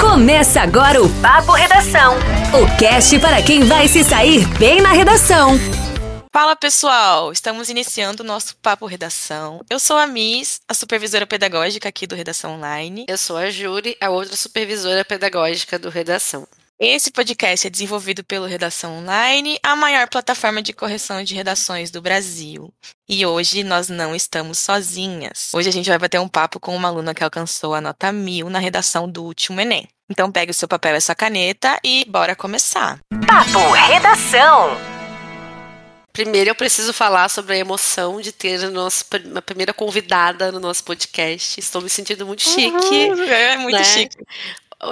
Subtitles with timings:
[0.00, 2.14] Começa agora o Papo Redação.
[2.54, 5.50] O cast para quem vai se sair bem na redação.
[6.32, 9.60] Fala pessoal, estamos iniciando o nosso Papo Redação.
[9.68, 13.04] Eu sou a Miss, a supervisora pedagógica aqui do Redação Online.
[13.08, 16.48] Eu sou a Júri, a outra supervisora pedagógica do Redação.
[16.82, 22.00] Esse podcast é desenvolvido pelo Redação Online, a maior plataforma de correção de redações do
[22.00, 22.72] Brasil.
[23.06, 25.50] E hoje nós não estamos sozinhas.
[25.52, 28.48] Hoje a gente vai bater um papo com uma aluna que alcançou a nota mil
[28.48, 29.86] na redação do último Enem.
[30.08, 32.98] Então pegue o seu papel e sua caneta e bora começar.
[33.26, 34.70] Papo Redação.
[36.14, 39.04] Primeiro eu preciso falar sobre a emoção de ter a nossa
[39.36, 41.60] a primeira convidada no nosso podcast.
[41.60, 43.10] Estou me sentindo muito chique.
[43.10, 43.84] Uhum, é muito né?
[43.84, 44.16] chique.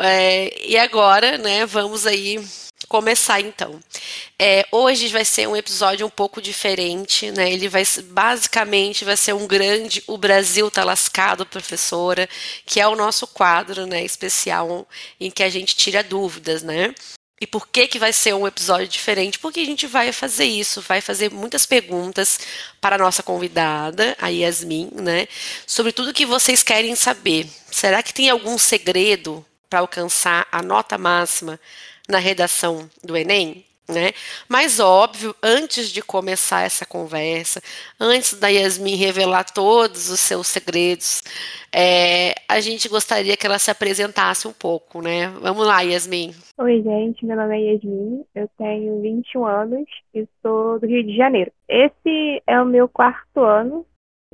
[0.03, 2.39] É, e agora, né, vamos aí
[2.89, 3.81] começar então.
[4.39, 7.51] É, hoje vai ser um episódio um pouco diferente, né?
[7.53, 12.29] Ele vai basicamente vai ser um grande O Brasil tá lascado, professora,
[12.65, 14.87] que é o nosso quadro, né, especial
[15.21, 16.95] em que a gente tira dúvidas, né?
[17.41, 19.39] E por que que vai ser um episódio diferente?
[19.39, 22.41] Porque a gente vai fazer isso, vai fazer muitas perguntas
[22.81, 25.29] para a nossa convidada, a Yasmin, né?
[25.67, 27.47] Sobre tudo que vocês querem saber.
[27.71, 31.59] Será que tem algum segredo para alcançar a nota máxima
[32.09, 34.11] na redação do Enem, né?
[34.49, 37.61] Mas óbvio, antes de começar essa conversa,
[37.99, 41.23] antes da Yasmin revelar todos os seus segredos,
[41.73, 45.29] é, a gente gostaria que ela se apresentasse um pouco, né?
[45.41, 46.33] Vamos lá, Yasmin.
[46.59, 51.17] Oi, gente, meu nome é Yasmin, eu tenho 21 anos e sou do Rio de
[51.17, 51.51] Janeiro.
[51.69, 53.87] Esse é o meu quarto ano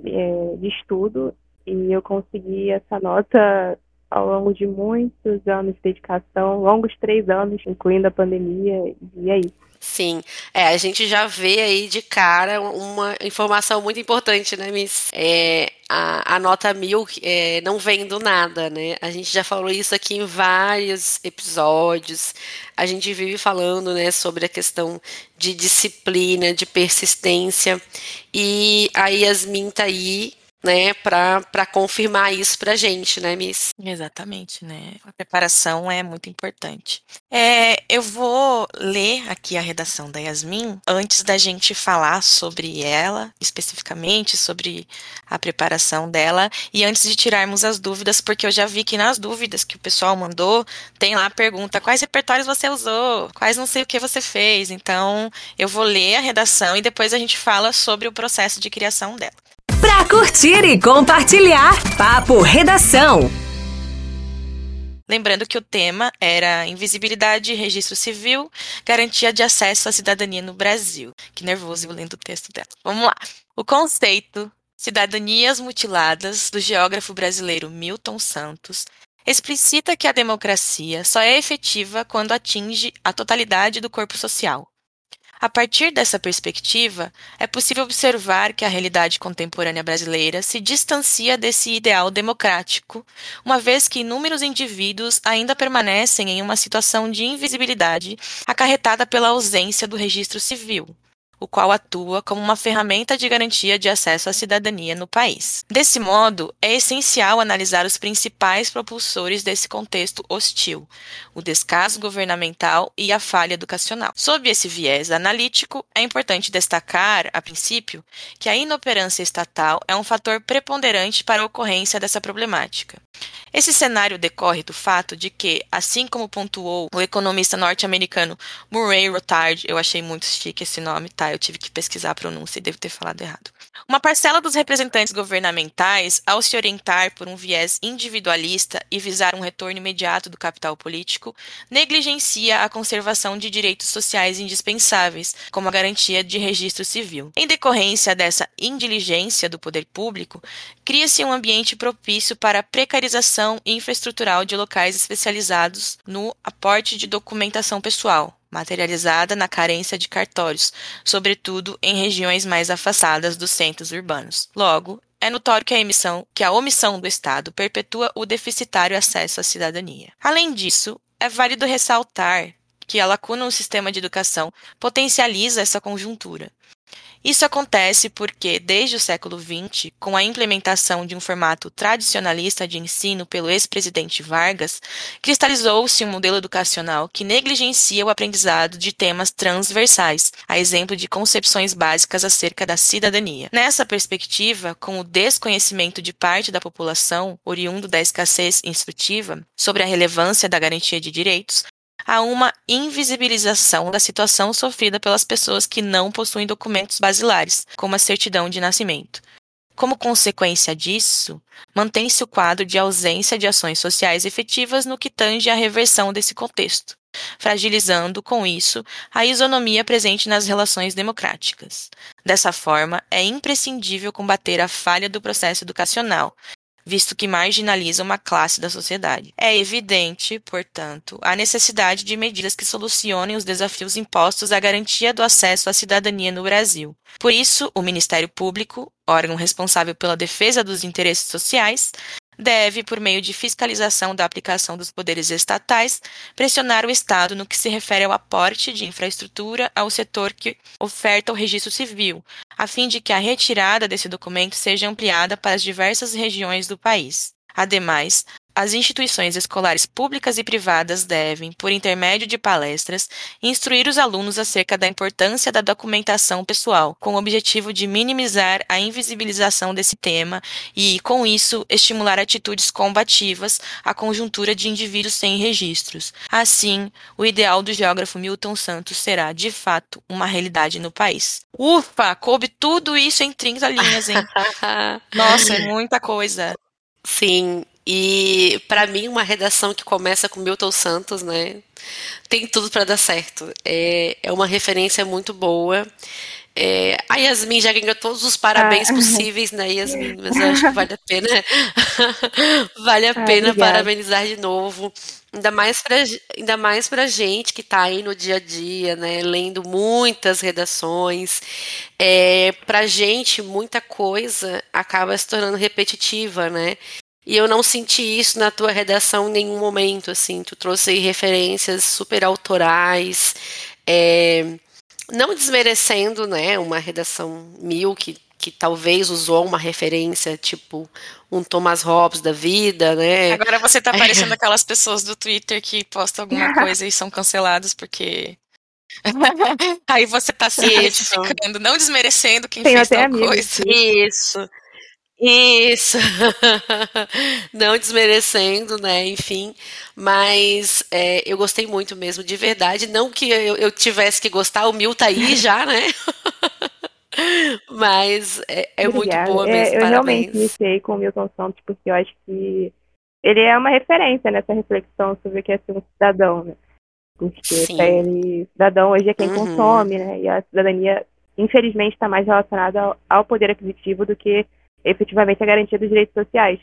[0.04, 1.34] é, de estudo
[1.66, 3.78] e eu consegui essa nota
[4.10, 9.38] ao longo de muitos anos de dedicação, longos três anos, incluindo a pandemia, e é
[9.38, 9.64] isso.
[9.84, 10.22] Sim,
[10.54, 15.10] é, a gente já vê aí de cara uma informação muito importante, né, Miss?
[15.12, 18.96] É, a, a nota mil é, não vem do nada, né?
[19.02, 22.34] A gente já falou isso aqui em vários episódios.
[22.74, 24.98] A gente vive falando, né, sobre a questão
[25.36, 27.80] de disciplina, de persistência.
[28.32, 30.32] E a Yasmin tá aí
[30.64, 33.68] né, para confirmar isso para a gente, né, Miss?
[33.78, 34.94] Exatamente, né?
[35.04, 37.02] A preparação é muito importante.
[37.30, 43.32] É, eu vou ler aqui a redação da Yasmin antes da gente falar sobre ela,
[43.40, 44.88] especificamente sobre
[45.26, 49.18] a preparação dela, e antes de tirarmos as dúvidas, porque eu já vi que nas
[49.18, 50.64] dúvidas que o pessoal mandou,
[50.98, 53.28] tem lá a pergunta: quais repertórios você usou?
[53.34, 54.70] Quais não sei o que você fez?
[54.70, 58.70] Então, eu vou ler a redação e depois a gente fala sobre o processo de
[58.70, 59.43] criação dela.
[60.08, 63.30] Curtir e compartilhar, Papo Redação.
[65.08, 68.50] Lembrando que o tema era invisibilidade, registro civil,
[68.84, 71.12] garantia de acesso à cidadania no Brasil.
[71.34, 72.68] Que nervoso lendo o texto dela.
[72.84, 73.14] Vamos lá.
[73.56, 78.86] O conceito Cidadanias Mutiladas, do geógrafo brasileiro Milton Santos,
[79.26, 84.68] explicita que a democracia só é efetiva quando atinge a totalidade do corpo social.
[85.44, 91.70] A partir dessa perspectiva, é possível observar que a realidade contemporânea brasileira se distancia desse
[91.70, 93.04] ideal democrático,
[93.44, 98.16] uma vez que inúmeros indivíduos ainda permanecem em uma situação de invisibilidade
[98.46, 100.88] acarretada pela ausência do registro civil
[101.44, 105.62] o qual atua como uma ferramenta de garantia de acesso à cidadania no país.
[105.70, 110.88] Desse modo, é essencial analisar os principais propulsores desse contexto hostil,
[111.34, 114.12] o descaso governamental e a falha educacional.
[114.16, 118.02] Sob esse viés analítico, é importante destacar, a princípio,
[118.38, 122.98] que a inoperância estatal é um fator preponderante para a ocorrência dessa problemática.
[123.52, 128.36] Esse cenário decorre do fato de que, assim como pontuou o economista norte-americano
[128.68, 131.32] Murray Rothbard, eu achei muito chique esse nome, tá?
[131.34, 133.50] Eu tive que pesquisar a pronúncia e devo ter falado errado.
[133.88, 139.40] Uma parcela dos representantes governamentais, ao se orientar por um viés individualista e visar um
[139.40, 141.34] retorno imediato do capital político,
[141.68, 147.32] negligencia a conservação de direitos sociais indispensáveis, como a garantia de registro civil.
[147.34, 150.40] Em decorrência dessa indiligência do poder público,
[150.84, 157.80] cria-se um ambiente propício para a precarização infraestrutural de locais especializados no aporte de documentação
[157.80, 160.72] pessoal, materializada na carência de cartórios,
[161.04, 164.48] sobretudo em regiões mais afastadas dos centros urbanos.
[164.54, 169.40] Logo, é notório que a, emissão, que a omissão do Estado perpetua o deficitário acesso
[169.40, 170.12] à cidadania.
[170.22, 172.54] Além disso, é válido ressaltar
[172.86, 176.52] que a lacuna no sistema de educação potencializa essa conjuntura.
[177.24, 182.76] Isso acontece porque, desde o século XX, com a implementação de um formato tradicionalista de
[182.76, 184.82] ensino pelo ex-presidente Vargas,
[185.22, 191.72] cristalizou-se um modelo educacional que negligencia o aprendizado de temas transversais, a exemplo de concepções
[191.72, 193.48] básicas acerca da cidadania.
[193.50, 199.86] Nessa perspectiva, com o desconhecimento de parte da população, oriundo da escassez instrutiva, sobre a
[199.86, 201.64] relevância da garantia de direitos,
[202.06, 207.98] há uma invisibilização da situação sofrida pelas pessoas que não possuem documentos basilares, como a
[207.98, 209.20] certidão de nascimento.
[209.76, 211.42] Como consequência disso,
[211.74, 216.32] mantém-se o quadro de ausência de ações sociais efetivas no que tange à reversão desse
[216.32, 216.96] contexto,
[217.40, 221.90] fragilizando, com isso, a isonomia presente nas relações democráticas.
[222.24, 226.36] Dessa forma, é imprescindível combater a falha do processo educacional,
[226.84, 229.32] visto que marginaliza uma classe da sociedade.
[229.36, 235.22] É evidente, portanto, a necessidade de medidas que solucionem os desafios impostos à garantia do
[235.22, 236.96] acesso à cidadania no Brasil.
[237.18, 241.92] Por isso, o Ministério Público, órgão responsável pela defesa dos interesses sociais,
[242.38, 246.00] deve, por meio de fiscalização da aplicação dos poderes estatais,
[246.34, 251.32] pressionar o Estado no que se refere ao aporte de infraestrutura ao setor que oferta
[251.32, 252.24] o registro civil,
[252.56, 256.78] a fim de que a retirada desse documento seja ampliada para as diversas regiões do
[256.78, 257.32] país.
[257.54, 263.08] Ademais, as instituições escolares públicas e privadas devem, por intermédio de palestras,
[263.42, 268.78] instruir os alunos acerca da importância da documentação pessoal, com o objetivo de minimizar a
[268.78, 270.40] invisibilização desse tema
[270.76, 276.12] e, com isso, estimular atitudes combativas à conjuntura de indivíduos sem registros.
[276.30, 281.42] Assim, o ideal do geógrafo Milton Santos será, de fato, uma realidade no país.
[281.58, 284.24] Ufa, coube tudo isso em 30 linhas, hein?
[285.14, 286.54] Nossa, é muita coisa.
[287.04, 291.56] Sim, e para mim uma redação que começa com Milton Santos, né,
[292.28, 293.52] tem tudo para dar certo.
[293.64, 295.86] É, é uma referência muito boa.
[296.56, 298.94] É, a Yasmin já ganhou todos os parabéns ah.
[298.94, 300.16] possíveis, né, Yasmin?
[300.16, 301.28] Mas eu acho que vale a pena,
[302.84, 303.72] vale a ah, pena obrigada.
[303.72, 304.92] parabenizar de novo.
[305.32, 305.96] Ainda mais para
[306.36, 311.42] ainda mais pra gente que está aí no dia a dia, né, lendo muitas redações.
[311.98, 316.76] É, pra gente, muita coisa acaba se tornando repetitiva, né?
[317.26, 320.42] E eu não senti isso na tua redação em nenhum momento, assim.
[320.42, 323.34] Tu trouxe referências super autorais,
[323.86, 324.58] é,
[325.10, 330.88] não desmerecendo, né, uma redação mil que, que talvez usou uma referência, tipo
[331.30, 333.32] um Thomas Hobbes da vida, né?
[333.32, 337.74] Agora você tá parecendo aquelas pessoas do Twitter que postam alguma coisa e são cancelados
[337.74, 338.36] porque
[339.88, 343.62] Aí você tá se identificando, não desmerecendo quem Tem fez tal coisa.
[343.66, 344.38] Isso.
[345.26, 345.96] Isso.
[347.52, 349.06] Não desmerecendo, né?
[349.06, 349.54] Enfim,
[349.96, 352.86] mas é, eu gostei muito mesmo, de verdade.
[352.86, 355.80] Não que eu, eu tivesse que gostar, o Mil tá aí já, né?
[357.70, 359.74] mas é, é muito boa mesmo.
[359.74, 359.90] É, eu parabéns.
[359.90, 362.72] realmente iniciei com o Milton Santos, porque eu acho que
[363.22, 366.54] ele é uma referência nessa reflexão sobre o que é ser um cidadão, né?
[367.16, 369.36] Porque ele, cidadão hoje é quem uhum.
[369.36, 370.20] consome, né?
[370.20, 371.06] E a cidadania,
[371.38, 374.44] infelizmente, está mais relacionada ao, ao poder aquisitivo do que
[374.84, 376.60] efetivamente a garantia dos direitos sociais.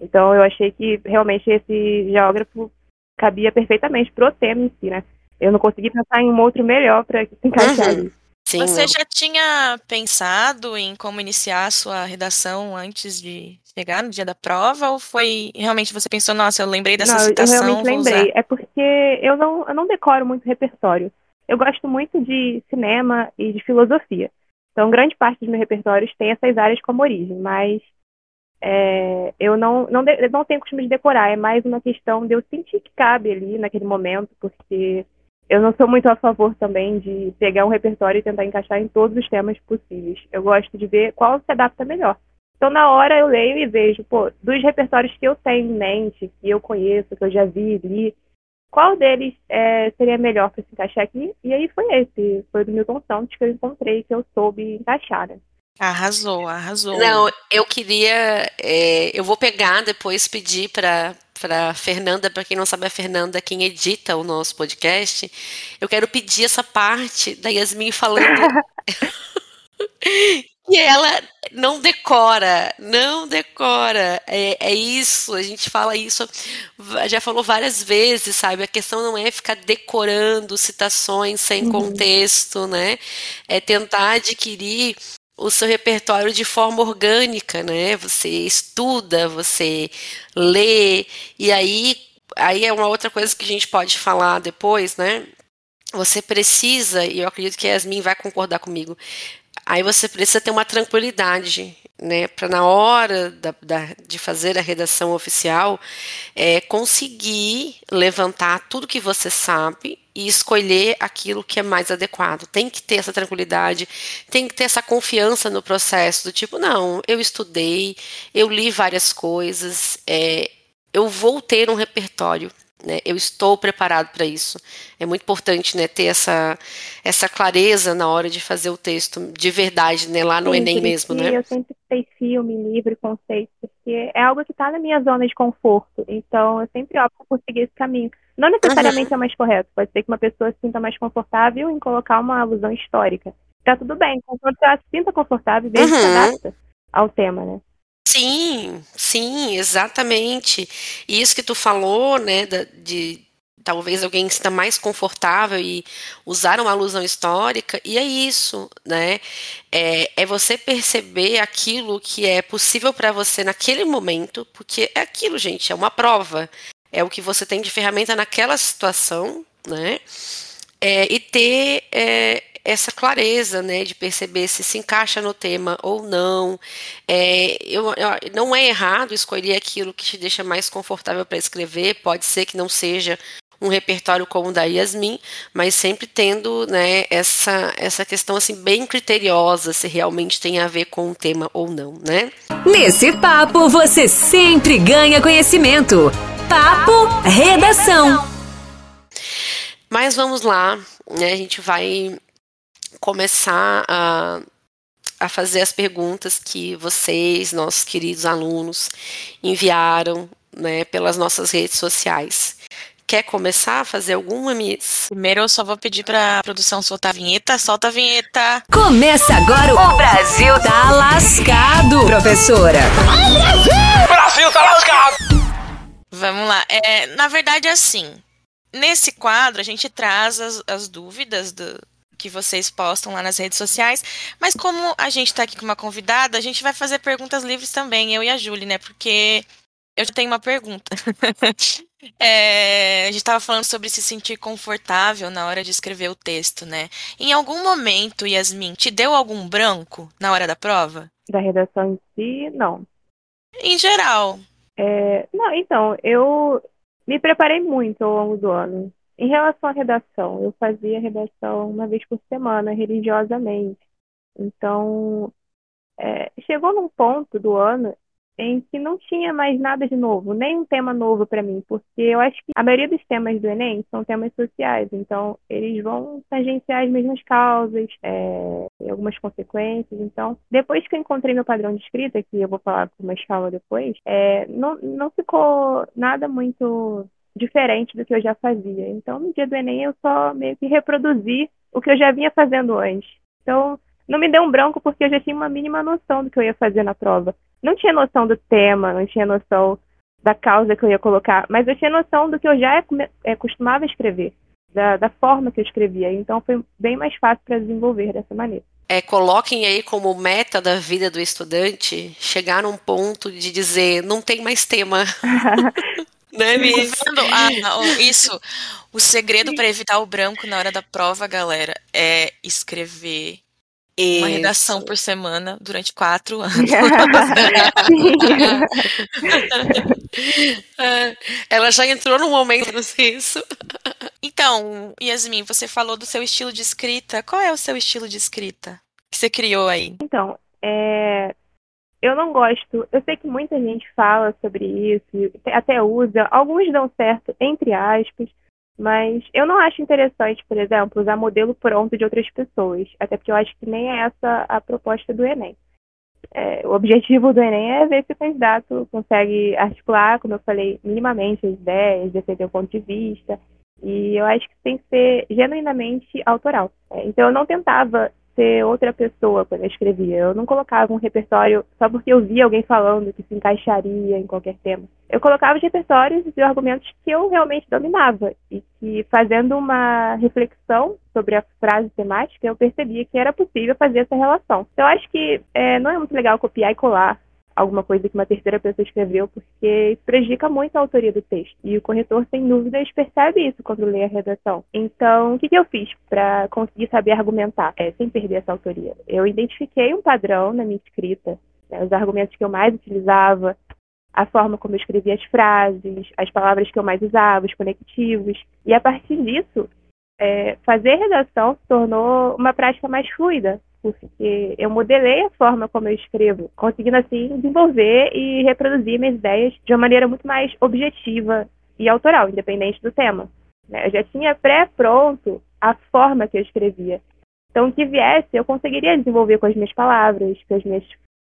[0.00, 2.70] Então eu achei que realmente esse geógrafo
[3.16, 5.04] cabia perfeitamente pro tema em si, né?
[5.40, 7.92] Eu não consegui pensar em um outro melhor para se encaixar uhum.
[7.92, 8.12] ali.
[8.46, 14.10] Sim, Você já tinha pensado em como iniciar a sua redação antes de chegar no
[14.10, 14.90] dia da prova?
[14.90, 17.56] Ou foi realmente você pensou, nossa, eu lembrei dessa não, citação?
[17.56, 18.30] Eu realmente lembrei.
[18.30, 18.38] Usar.
[18.38, 21.10] É porque eu não, eu não decoro muito repertório.
[21.48, 24.30] Eu gosto muito de cinema e de filosofia.
[24.74, 27.80] Então, grande parte dos meus repertórios tem essas áreas como origem, mas
[28.60, 32.34] é, eu não, não, de, não tenho costume de decorar, é mais uma questão de
[32.34, 35.06] eu sentir que cabe ali naquele momento, porque
[35.48, 38.88] eu não sou muito a favor também de pegar um repertório e tentar encaixar em
[38.88, 40.18] todos os temas possíveis.
[40.32, 42.16] Eu gosto de ver qual se adapta melhor.
[42.56, 46.32] Então, na hora eu leio e vejo, pô, dos repertórios que eu tenho em mente,
[46.40, 48.14] que eu conheço, que eu já vi, li,
[48.74, 51.32] qual deles é, seria melhor para se encaixar aqui?
[51.44, 55.28] E aí foi esse, foi do Milton Santos que eu encontrei, que eu soube encaixar,
[55.28, 55.38] né?
[55.78, 56.98] Arrasou, arrasou.
[56.98, 62.64] Não, eu queria, é, eu vou pegar depois pedir para para Fernanda, para quem não
[62.64, 65.30] sabe a Fernanda, quem edita o nosso podcast,
[65.80, 68.24] eu quero pedir essa parte da Yasmin falando
[70.68, 74.22] E ela não decora, não decora.
[74.26, 76.26] É, é, isso, a gente fala isso,
[77.06, 78.62] já falou várias vezes, sabe?
[78.62, 81.70] A questão não é ficar decorando citações sem uhum.
[81.70, 82.98] contexto, né?
[83.46, 84.96] É tentar adquirir
[85.36, 87.96] o seu repertório de forma orgânica, né?
[87.96, 89.90] Você estuda, você
[90.34, 91.06] lê,
[91.38, 91.96] e aí,
[92.36, 95.26] aí é uma outra coisa que a gente pode falar depois, né?
[95.92, 98.96] Você precisa, e eu acredito que a Yasmin vai concordar comigo,
[99.66, 104.62] Aí você precisa ter uma tranquilidade, né, para na hora da, da, de fazer a
[104.62, 105.80] redação oficial,
[106.34, 112.46] é, conseguir levantar tudo que você sabe e escolher aquilo que é mais adequado.
[112.46, 113.88] Tem que ter essa tranquilidade,
[114.30, 117.96] tem que ter essa confiança no processo, do tipo, não, eu estudei,
[118.34, 120.50] eu li várias coisas, é,
[120.92, 122.50] eu vou ter um repertório,
[122.86, 122.98] né?
[123.04, 124.58] Eu estou preparado para isso.
[124.98, 126.58] É muito importante, né, ter essa,
[127.04, 130.80] essa clareza na hora de fazer o texto de verdade, né, lá no Sim, Enem
[130.80, 131.36] mesmo, né?
[131.36, 135.34] Eu sempre sei filme, livro, conceito, porque é algo que está na minha zona de
[135.34, 136.04] conforto.
[136.08, 138.10] Então, eu sempre opto por seguir esse caminho.
[138.36, 139.14] Não necessariamente uhum.
[139.14, 139.70] é mais correto.
[139.74, 143.32] Pode ser que uma pessoa se sinta mais confortável em colocar uma alusão histórica.
[143.64, 146.00] Tá tudo bem, contanto que ela se sinta confortável e veja uhum.
[146.00, 146.54] se adapta
[146.92, 147.60] ao tema, né?
[148.06, 150.68] Sim, sim, exatamente.
[151.08, 153.20] E isso que tu falou, né, de
[153.64, 155.82] talvez alguém está mais confortável e
[156.26, 159.18] usar uma alusão histórica, e é isso, né?
[159.72, 165.38] É, é você perceber aquilo que é possível para você naquele momento, porque é aquilo,
[165.38, 166.48] gente, é uma prova,
[166.92, 169.98] é o que você tem de ferramenta naquela situação, né?
[170.80, 176.02] É, e ter é, essa clareza, né, de perceber se se encaixa no tema ou
[176.02, 176.58] não.
[177.06, 181.96] É, eu, eu, não é errado escolher aquilo que te deixa mais confortável para escrever,
[181.96, 183.18] pode ser que não seja
[183.60, 185.18] um repertório como o da Yasmin,
[185.52, 190.86] mas sempre tendo né, essa, essa questão assim bem criteriosa se realmente tem a ver
[190.86, 192.30] com o tema ou não, né?
[192.66, 196.10] Nesse papo você sempre ganha conhecimento.
[196.48, 198.28] Papo Redação.
[199.88, 200.78] Mas vamos lá,
[201.10, 201.32] né?
[201.32, 202.18] A gente vai
[203.00, 204.40] começar a,
[205.20, 208.90] a fazer as perguntas que vocês, nossos queridos alunos,
[209.42, 212.56] enviaram né, pelas nossas redes sociais.
[213.06, 215.06] Quer começar a fazer alguma, Miss?
[215.08, 217.58] Primeiro eu só vou pedir para a produção soltar a vinheta.
[217.58, 218.62] Solta a vinheta.
[218.72, 222.80] Começa agora o Brasil tá lascado, professora.
[224.04, 225.16] O Brasil tá lascado.
[226.10, 226.64] Vamos lá.
[226.68, 228.14] É, na verdade, assim,
[228.72, 231.78] nesse quadro a gente traz as, as dúvidas do,
[232.24, 234.02] que vocês postam lá nas redes sociais.
[234.40, 237.70] Mas como a gente está aqui com uma convidada, a gente vai fazer perguntas livres
[237.70, 238.78] também, eu e a Julie, né?
[238.78, 239.44] Porque
[239.94, 240.84] eu já tenho uma pergunta.
[242.18, 246.64] é, a gente estava falando sobre se sentir confortável na hora de escrever o texto,
[246.64, 246.88] né?
[247.20, 251.10] Em algum momento, Yasmin, te deu algum branco na hora da prova?
[251.28, 252.86] Da redação em si, não.
[253.60, 254.38] Em geral.
[254.78, 256.62] É, não, então, eu
[257.06, 258.90] me preparei muito ao longo do ano.
[259.18, 263.80] Em relação à redação, eu fazia redação uma vez por semana, religiosamente.
[264.38, 265.32] Então,
[265.98, 267.96] é, chegou num ponto do ano
[268.38, 272.00] em que não tinha mais nada de novo, nem um tema novo para mim, porque
[272.00, 276.22] eu acho que a maioria dos temas do Enem são temas sociais, então eles vão
[276.28, 280.00] tangenciar as mesmas causas, é, algumas consequências.
[280.00, 283.14] Então, depois que eu encontrei meu padrão de escrita, que eu vou falar com uma
[283.14, 288.88] escala depois, é, não, não ficou nada muito diferente do que eu já fazia.
[288.88, 292.30] Então, no dia do Enem, eu só meio que reproduzi o que eu já vinha
[292.30, 293.10] fazendo antes.
[293.42, 296.38] Então, não me deu um branco porque eu já tinha uma mínima noção do que
[296.38, 297.34] eu ia fazer na prova.
[297.62, 299.78] Não tinha noção do tema, não tinha noção
[300.22, 302.82] da causa que eu ia colocar, mas eu tinha noção do que eu já
[303.24, 304.32] é, costumava escrever,
[304.72, 306.12] da, da forma que eu escrevia.
[306.12, 308.64] Então, foi bem mais fácil para desenvolver dessa maneira.
[308.88, 314.20] É, coloquem aí como meta da vida do estudante chegar num ponto de dizer não
[314.20, 315.04] tem mais tema.
[316.36, 316.56] Né,
[317.32, 318.40] ah, isso.
[318.92, 323.40] O segredo para evitar o branco na hora da prova, galera, é escrever
[323.96, 324.18] isso.
[324.18, 326.70] uma redação por semana durante quatro anos.
[330.78, 331.16] É,
[331.50, 333.42] ela já entrou no momento disso.
[334.22, 337.20] Então, Yasmin, você falou do seu estilo de escrita.
[337.20, 339.96] Qual é o seu estilo de escrita que você criou aí?
[340.00, 341.34] Então, é,
[342.04, 342.86] eu não gosto.
[342.92, 346.28] Eu sei que muita gente fala sobre isso, até usa.
[346.30, 348.28] Alguns dão certo, entre aspas.
[348.78, 352.88] Mas eu não acho interessante, por exemplo, usar modelo pronto de outras pessoas.
[353.00, 355.56] Até porque eu acho que nem é essa a proposta do Enem.
[356.32, 360.80] É, o objetivo do Enem é ver se o candidato consegue articular, como eu falei,
[360.84, 363.40] minimamente as ideias, defender o ponto de vista.
[363.82, 366.70] E eu acho que tem que ser genuinamente autoral.
[366.90, 370.16] É, então eu não tentava ser outra pessoa quando eu escrevia.
[370.16, 374.26] Eu não colocava um repertório só porque eu via alguém falando que se encaixaria em
[374.26, 374.84] qualquer tema.
[375.08, 380.96] Eu colocava os repertórios e argumentos que eu realmente dominava e que, fazendo uma reflexão
[381.12, 384.66] sobre a frase temática, eu percebia que era possível fazer essa relação.
[384.72, 387.20] Então, eu acho que é, não é muito legal copiar e colar
[387.54, 391.56] alguma coisa que uma terceira pessoa escreveu, porque prejudica muito a autoria do texto.
[391.62, 394.64] E o corretor, sem dúvidas, percebe isso quando lê a redação.
[394.72, 398.94] Então, o que, que eu fiz para conseguir saber argumentar, é, sem perder essa autoria?
[399.06, 401.38] Eu identifiquei um padrão na minha escrita,
[401.70, 403.56] né, os argumentos que eu mais utilizava,
[404.12, 408.40] a forma como eu escrevia as frases, as palavras que eu mais usava, os conectivos.
[408.64, 409.68] E a partir disso,
[410.20, 413.60] é, fazer redação se tornou uma prática mais fluida,
[413.92, 419.54] porque eu modelei a forma como eu escrevo, conseguindo assim desenvolver e reproduzir minhas ideias
[419.64, 421.48] de uma maneira muito mais objetiva
[421.78, 423.28] e autoral, independente do tema.
[423.68, 423.86] Né?
[423.86, 427.00] Eu já tinha pré-pronto a forma que eu escrevia.
[427.50, 430.84] Então, o que viesse, eu conseguiria desenvolver com as minhas palavras, com as minhas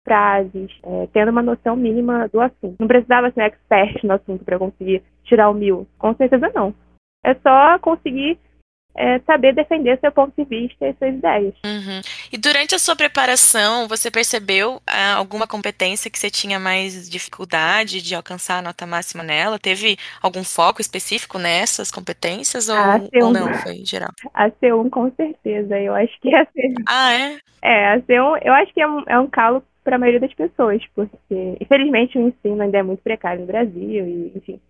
[0.04, 2.76] frases, é, tendo uma noção mínima do assunto.
[2.78, 5.86] Não precisava ser expert no assunto para conseguir tirar o mil.
[5.98, 6.74] Com certeza não.
[7.24, 8.38] É só conseguir
[8.96, 11.54] é, saber defender seu ponto de vista e suas ideias.
[11.64, 12.00] Uhum.
[12.32, 18.00] E durante a sua preparação, você percebeu ah, alguma competência que você tinha mais dificuldade
[18.00, 19.58] de alcançar a nota máxima nela?
[19.58, 22.76] Teve algum foco específico nessas competências ou,
[23.22, 23.52] ou não?
[23.54, 24.10] Foi geral?
[24.32, 25.78] A C1 com certeza.
[25.78, 26.74] Eu acho que a C1.
[26.86, 27.38] Ah, é?
[27.62, 30.32] É, a C1 eu acho que é um, é um calo para a maioria das
[30.32, 34.60] pessoas, porque infelizmente o ensino ainda é muito precário no Brasil e, enfim,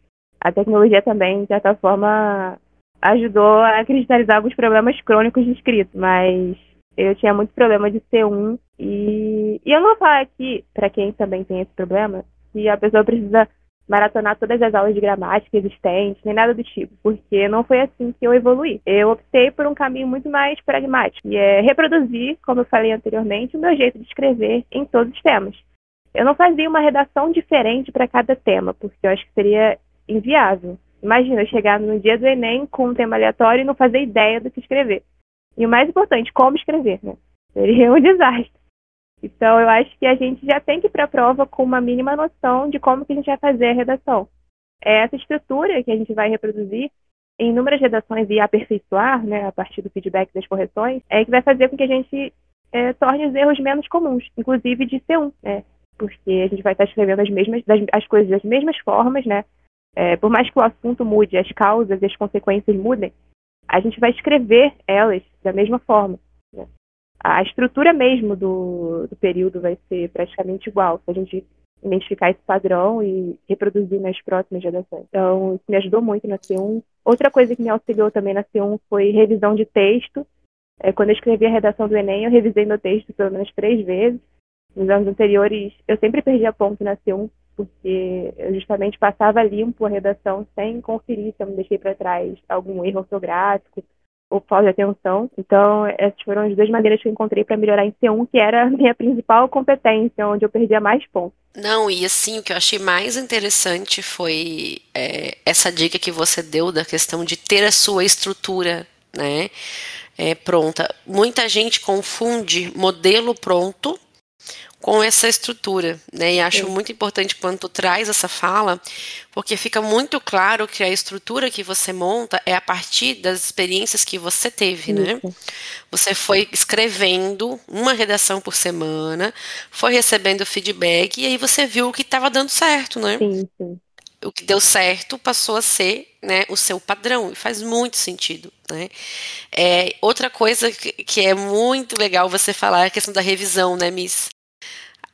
[0.41, 2.59] a tecnologia também, de certa forma,
[3.05, 6.57] ajudou a cristalizar alguns problemas crônicos de escrito, mas
[6.97, 10.89] eu tinha muito problema de ser um e, e eu não vou falar aqui, para
[10.89, 13.47] quem também tem esse problema, que a pessoa precisa
[13.87, 18.15] maratonar todas as aulas de gramática existentes, nem nada do tipo, porque não foi assim
[18.19, 18.81] que eu evoluí.
[18.87, 23.57] Eu optei por um caminho muito mais pragmático, e é reproduzir, como eu falei anteriormente,
[23.57, 25.55] o meu jeito de escrever em todos os temas.
[26.15, 30.79] Eu não fazia uma redação diferente para cada tema, porque eu acho que seria inviável.
[31.05, 34.41] Imagina eu chegar no dia do Enem com um tema aleatório e não fazer ideia
[34.41, 35.03] do que escrever.
[35.55, 37.15] E o mais importante, como escrever, né?
[37.53, 38.51] Seria um desastre.
[39.23, 41.79] Então, eu acho que a gente já tem que ir para a prova com uma
[41.79, 44.27] mínima noção de como que a gente vai fazer a redação.
[44.83, 46.91] É essa estrutura que a gente vai reproduzir
[47.39, 51.43] em inúmeras redações e aperfeiçoar, né, a partir do feedback das correções, é que vai
[51.43, 52.33] fazer com que a gente
[52.73, 55.65] é, torne os erros menos comuns, inclusive de C1, né?
[55.99, 59.45] Porque a gente vai estar escrevendo as mesmas, das, as coisas das mesmas formas, né?
[59.97, 63.13] É, por mais que o assunto mude, as causas e as consequências mudem,
[63.69, 66.19] a gente vai escrever elas da mesma forma.
[66.53, 66.67] Né?
[67.23, 71.47] A estrutura mesmo do, do período vai ser praticamente igual, se a gente
[71.83, 75.05] identificar esse padrão e reproduzir nas próximas gerações.
[75.09, 76.83] Então, isso me ajudou muito na C1.
[77.05, 80.27] Outra coisa que me auxiliou também na C1 foi revisão de texto.
[80.81, 83.85] É, quando eu escrevi a redação do Enem, eu revisei meu texto pelo menos três
[83.85, 84.21] vezes.
[84.75, 89.89] Nos anos anteriores, eu sempre perdia ponto na C1 porque eu justamente passava limpo a
[89.89, 93.83] redação sem conferir se eu me deixei para trás algum erro ortográfico
[94.31, 95.31] ou falta de atenção.
[95.39, 98.65] Então, essas foram as duas maneiras que eu encontrei para melhorar em C1, que era
[98.65, 101.39] a minha principal competência, onde eu perdia mais pontos.
[101.57, 106.43] Não, e assim, o que eu achei mais interessante foi é, essa dica que você
[106.43, 108.87] deu da questão de ter a sua estrutura,
[109.17, 109.49] né?
[110.19, 110.93] É, pronta.
[111.07, 113.99] Muita gente confunde modelo pronto
[114.85, 116.35] com essa estrutura, né?
[116.35, 116.71] E acho Sim.
[116.71, 118.79] muito importante quando tu traz essa fala,
[119.33, 124.05] porque fica muito claro que a estrutura que você monta é a partir das experiências
[124.05, 125.15] que você teve, né?
[125.15, 125.27] Isso.
[125.27, 125.35] né?
[125.91, 129.33] Você foi escrevendo uma redação por semana,
[129.71, 133.17] foi recebendo feedback e aí você viu o que estava dando certo, né?
[133.17, 133.81] Sim, sim.
[134.23, 138.53] O que deu certo passou a ser né, o seu padrão, e faz muito sentido.
[138.71, 138.91] Né?
[139.51, 143.79] É, outra coisa que, que é muito legal você falar é a questão da revisão,
[143.79, 144.29] né, Miss?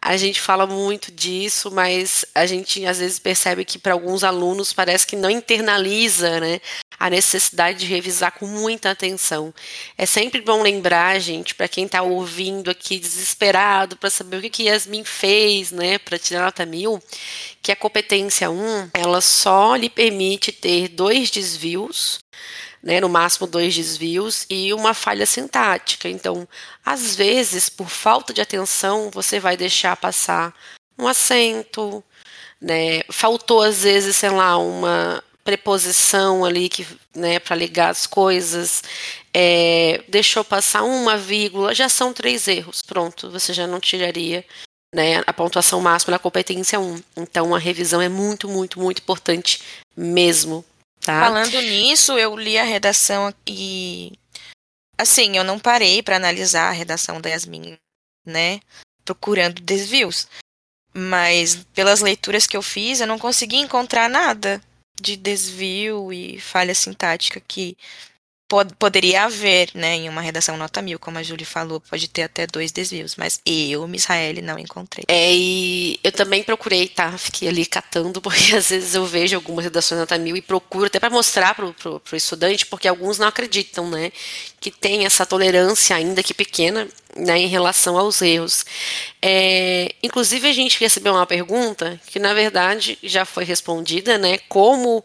[0.02, 4.72] A gente fala muito disso, mas a gente às vezes percebe que para alguns alunos
[4.72, 6.58] parece que não internaliza né,
[6.98, 9.52] a necessidade de revisar com muita atenção.
[9.98, 14.48] É sempre bom lembrar, gente, para quem está ouvindo aqui desesperado para saber o que,
[14.48, 17.02] que Yasmin fez né, para tirar nota mil,
[17.62, 22.20] que a competência 1 ela só lhe permite ter dois desvios
[22.82, 26.08] né, no máximo dois desvios e uma falha sintática.
[26.08, 26.48] Então,
[26.84, 30.54] às vezes, por falta de atenção, você vai deixar passar
[30.98, 32.02] um acento,
[32.60, 33.02] né?
[33.10, 38.82] Faltou às vezes, sei lá, uma preposição ali que, né, para ligar as coisas,
[39.32, 42.82] é, deixou passar uma vírgula, já são três erros.
[42.82, 44.44] Pronto, você já não tiraria
[44.94, 47.02] né, a pontuação máxima da competência 1.
[47.16, 49.62] Então, a revisão é muito, muito, muito importante
[49.96, 50.64] mesmo
[51.00, 51.20] Tá?
[51.20, 54.12] Falando nisso, eu li a redação e
[54.98, 57.78] assim, eu não parei para analisar a redação da Yasmin,
[58.24, 58.60] né?
[59.04, 60.28] Procurando desvios.
[60.92, 64.60] Mas pelas leituras que eu fiz, eu não consegui encontrar nada
[65.00, 67.76] de desvio e falha sintática que
[68.50, 72.24] pod poderia haver, né, em uma redação nota mil, como a Julie falou, pode ter
[72.24, 75.04] até dois desvios, mas eu, Misraeli, não encontrei.
[75.06, 77.16] É, e eu também procurei, tá?
[77.16, 80.98] Fiquei ali catando, porque às vezes eu vejo algumas redações nota mil e procuro até
[80.98, 84.10] para mostrar pro, pro, pro estudante, porque alguns não acreditam, né,
[84.58, 88.64] que tem essa tolerância ainda que pequena, né, em relação aos erros.
[89.20, 94.38] É, inclusive a gente recebeu uma pergunta que na verdade já foi respondida, né?
[94.48, 95.04] Como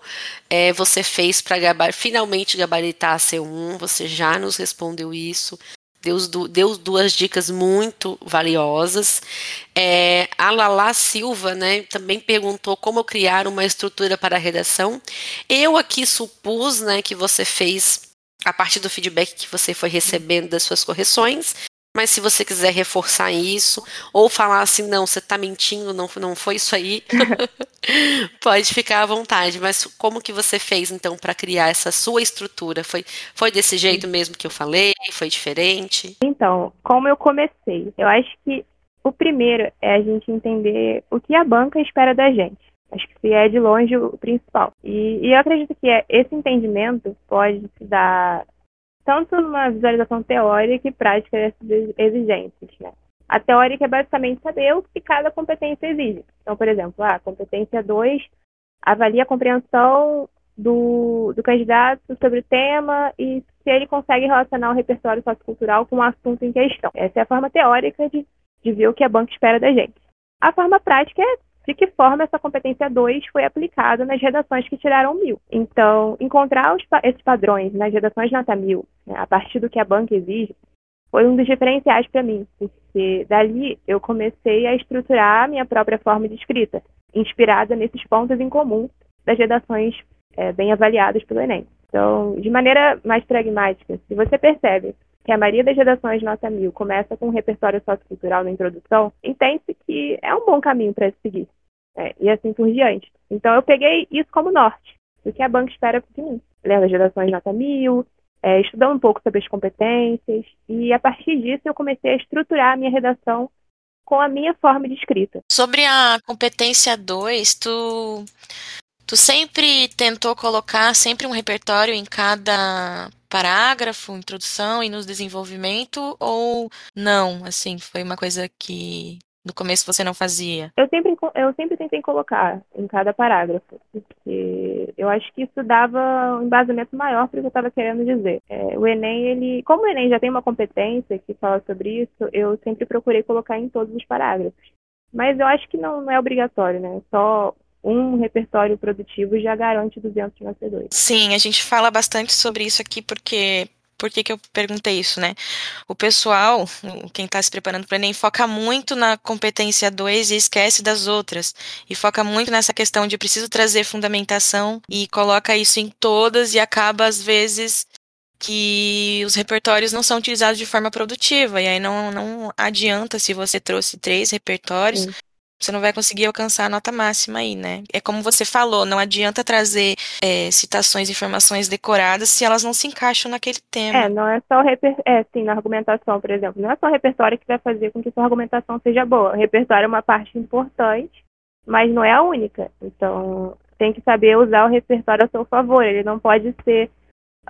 [0.49, 3.77] é, você fez para gabar finalmente gabaritar a C1?
[3.77, 5.57] Você já nos respondeu isso.
[6.01, 9.23] Deu, deu duas dicas muito valiosas.
[9.73, 15.01] É, a Lala Silva né, também perguntou como criar uma estrutura para a redação.
[15.49, 18.01] Eu aqui supus né, que você fez
[18.45, 21.55] a partir do feedback que você foi recebendo das suas correções.
[21.95, 23.81] Mas se você quiser reforçar isso,
[24.13, 27.01] ou falar assim, não, você está mentindo, não, não foi isso aí,
[28.43, 29.61] pode ficar à vontade.
[29.61, 32.83] Mas como que você fez, então, para criar essa sua estrutura?
[32.83, 34.91] Foi, foi desse jeito mesmo que eu falei?
[35.13, 36.17] Foi diferente?
[36.21, 37.93] Então, como eu comecei?
[37.97, 38.65] Eu acho que
[39.01, 42.57] o primeiro é a gente entender o que a banca espera da gente.
[42.91, 44.71] Acho que é de longe o principal.
[44.83, 48.45] E, e eu acredito que é, esse entendimento pode se dar
[49.05, 52.71] tanto numa visualização teórica e prática dessas exigências.
[52.79, 52.91] Né?
[53.29, 56.25] A teórica é basicamente saber o que cada competência exige.
[56.41, 58.23] Então, por exemplo, a competência 2
[58.81, 64.75] avalia a compreensão do, do candidato sobre o tema e se ele consegue relacionar o
[64.75, 66.91] repertório sociocultural com o assunto em questão.
[66.93, 68.25] Essa é a forma teórica de,
[68.63, 69.95] de ver o que a banca espera da gente.
[70.41, 74.77] A forma prática é de que forma essa competência 2 foi aplicada nas redações que
[74.77, 75.39] tiraram mil.
[75.51, 79.85] Então, encontrar os, esses padrões nas redações nota mil, né, a partir do que a
[79.85, 80.55] banca exige,
[81.11, 85.97] foi um dos diferenciais para mim, porque dali eu comecei a estruturar a minha própria
[85.97, 86.81] forma de escrita,
[87.13, 88.89] inspirada nesses pontos em comum
[89.25, 89.95] das redações
[90.35, 91.65] é, bem avaliadas pelo Enem.
[91.87, 94.93] Então, de maneira mais pragmática, se você percebe
[95.25, 99.75] que a maioria das redações nota mil começa com um repertório sociocultural na introdução, entende-se
[99.85, 101.47] que é um bom caminho para se seguir.
[101.97, 103.11] É, e assim por diante.
[103.31, 106.41] Então eu peguei isso como norte, o que a banca espera de mim.
[106.63, 108.05] Lendo as redações nota mil,
[108.43, 112.73] é, estudando um pouco sobre as competências, e a partir disso eu comecei a estruturar
[112.73, 113.49] a minha redação
[114.05, 115.39] com a minha forma de escrita.
[115.51, 118.25] Sobre a competência 2, tu,
[119.05, 126.69] tu sempre tentou colocar sempre um repertório em cada parágrafo, introdução e no desenvolvimento, ou
[126.95, 127.43] não?
[127.45, 130.71] Assim, foi uma coisa que no começo você não fazia?
[130.75, 136.39] Eu sempre, eu sempre tentei colocar em cada parágrafo, porque eu acho que isso dava
[136.39, 138.41] um embasamento maior para o que eu estava querendo dizer.
[138.49, 142.29] É, o Enem, ele, como o Enem já tem uma competência que fala sobre isso,
[142.33, 144.73] eu sempre procurei colocar em todos os parágrafos.
[145.13, 147.01] Mas eu acho que não, não é obrigatório, né?
[147.11, 147.53] Só
[147.85, 150.87] um repertório produtivo já garante 200 vencedores.
[150.89, 155.21] Sim, a gente fala bastante sobre isso aqui porque por que, que eu perguntei isso,
[155.21, 155.35] né?
[155.87, 156.67] O pessoal,
[157.13, 161.07] quem está se preparando para o Enem, foca muito na competência 2 e esquece das
[161.07, 161.53] outras.
[161.89, 166.59] E foca muito nessa questão de preciso trazer fundamentação e coloca isso em todas e
[166.59, 167.87] acaba, às vezes,
[168.37, 171.61] que os repertórios não são utilizados de forma produtiva.
[171.61, 175.03] E aí não, não adianta se você trouxe três repertórios.
[175.03, 175.11] Sim
[175.59, 177.83] você não vai conseguir alcançar a nota máxima aí, né?
[177.93, 182.87] É como você falou, não adianta trazer é, citações, informações decoradas se elas não se
[182.87, 183.97] encaixam naquele tema.
[183.97, 184.95] É, não é só reper...
[185.05, 188.03] é, sim, na argumentação, por exemplo, não é só o repertório que vai fazer com
[188.03, 189.33] que sua argumentação seja boa.
[189.33, 191.23] O repertório é uma parte importante,
[191.65, 192.69] mas não é a única.
[192.81, 195.83] Então, tem que saber usar o repertório a seu favor.
[195.83, 196.89] Ele não pode ser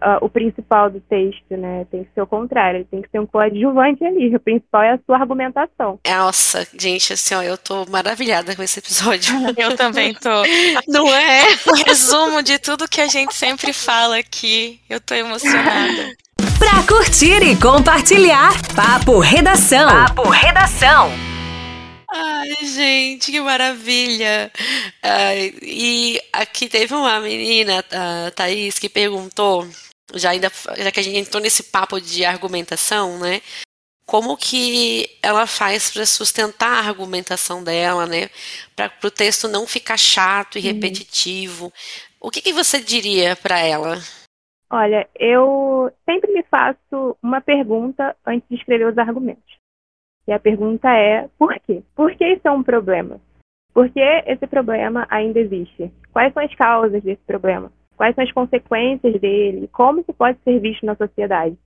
[0.02, 1.86] uh, o principal do texto, né?
[1.92, 4.36] Tem que ser o contrário, tem que ser um coadjuvante ali.
[4.36, 6.00] O principal é a sua argumentação.
[6.08, 9.34] Nossa, gente, assim, ó, eu tô maravilhada com esse episódio.
[9.58, 10.30] Eu também tô.
[10.88, 11.44] Não é?
[11.68, 14.80] O resumo de tudo que a gente sempre fala aqui.
[14.90, 16.16] Eu tô emocionada.
[16.60, 19.90] Pra curtir e compartilhar, Papo Redação.
[19.90, 21.35] Papo Redação.
[22.18, 24.50] Ai, gente, que maravilha!
[25.04, 29.68] Ai, e aqui teve uma menina, a Thaís, que perguntou
[30.14, 33.42] já ainda já que a gente entrou nesse papo de argumentação, né?
[34.06, 38.30] Como que ela faz para sustentar a argumentação dela, né?
[38.76, 40.74] Para o texto não ficar chato e uhum.
[40.74, 41.66] repetitivo.
[41.66, 41.72] Uhum.
[42.22, 43.98] O que, que você diria para ela?
[44.70, 49.55] Olha, eu sempre me faço uma pergunta antes de escrever os argumentos.
[50.28, 51.84] E a pergunta é: por quê?
[51.96, 53.20] Por que isso é um problema?
[53.74, 55.92] Por que esse problema ainda existe?
[56.12, 57.72] Quais são as causas desse problema?
[57.98, 59.68] Quais são as consequências dele?
[59.68, 61.58] Como isso pode ser visto na sociedade?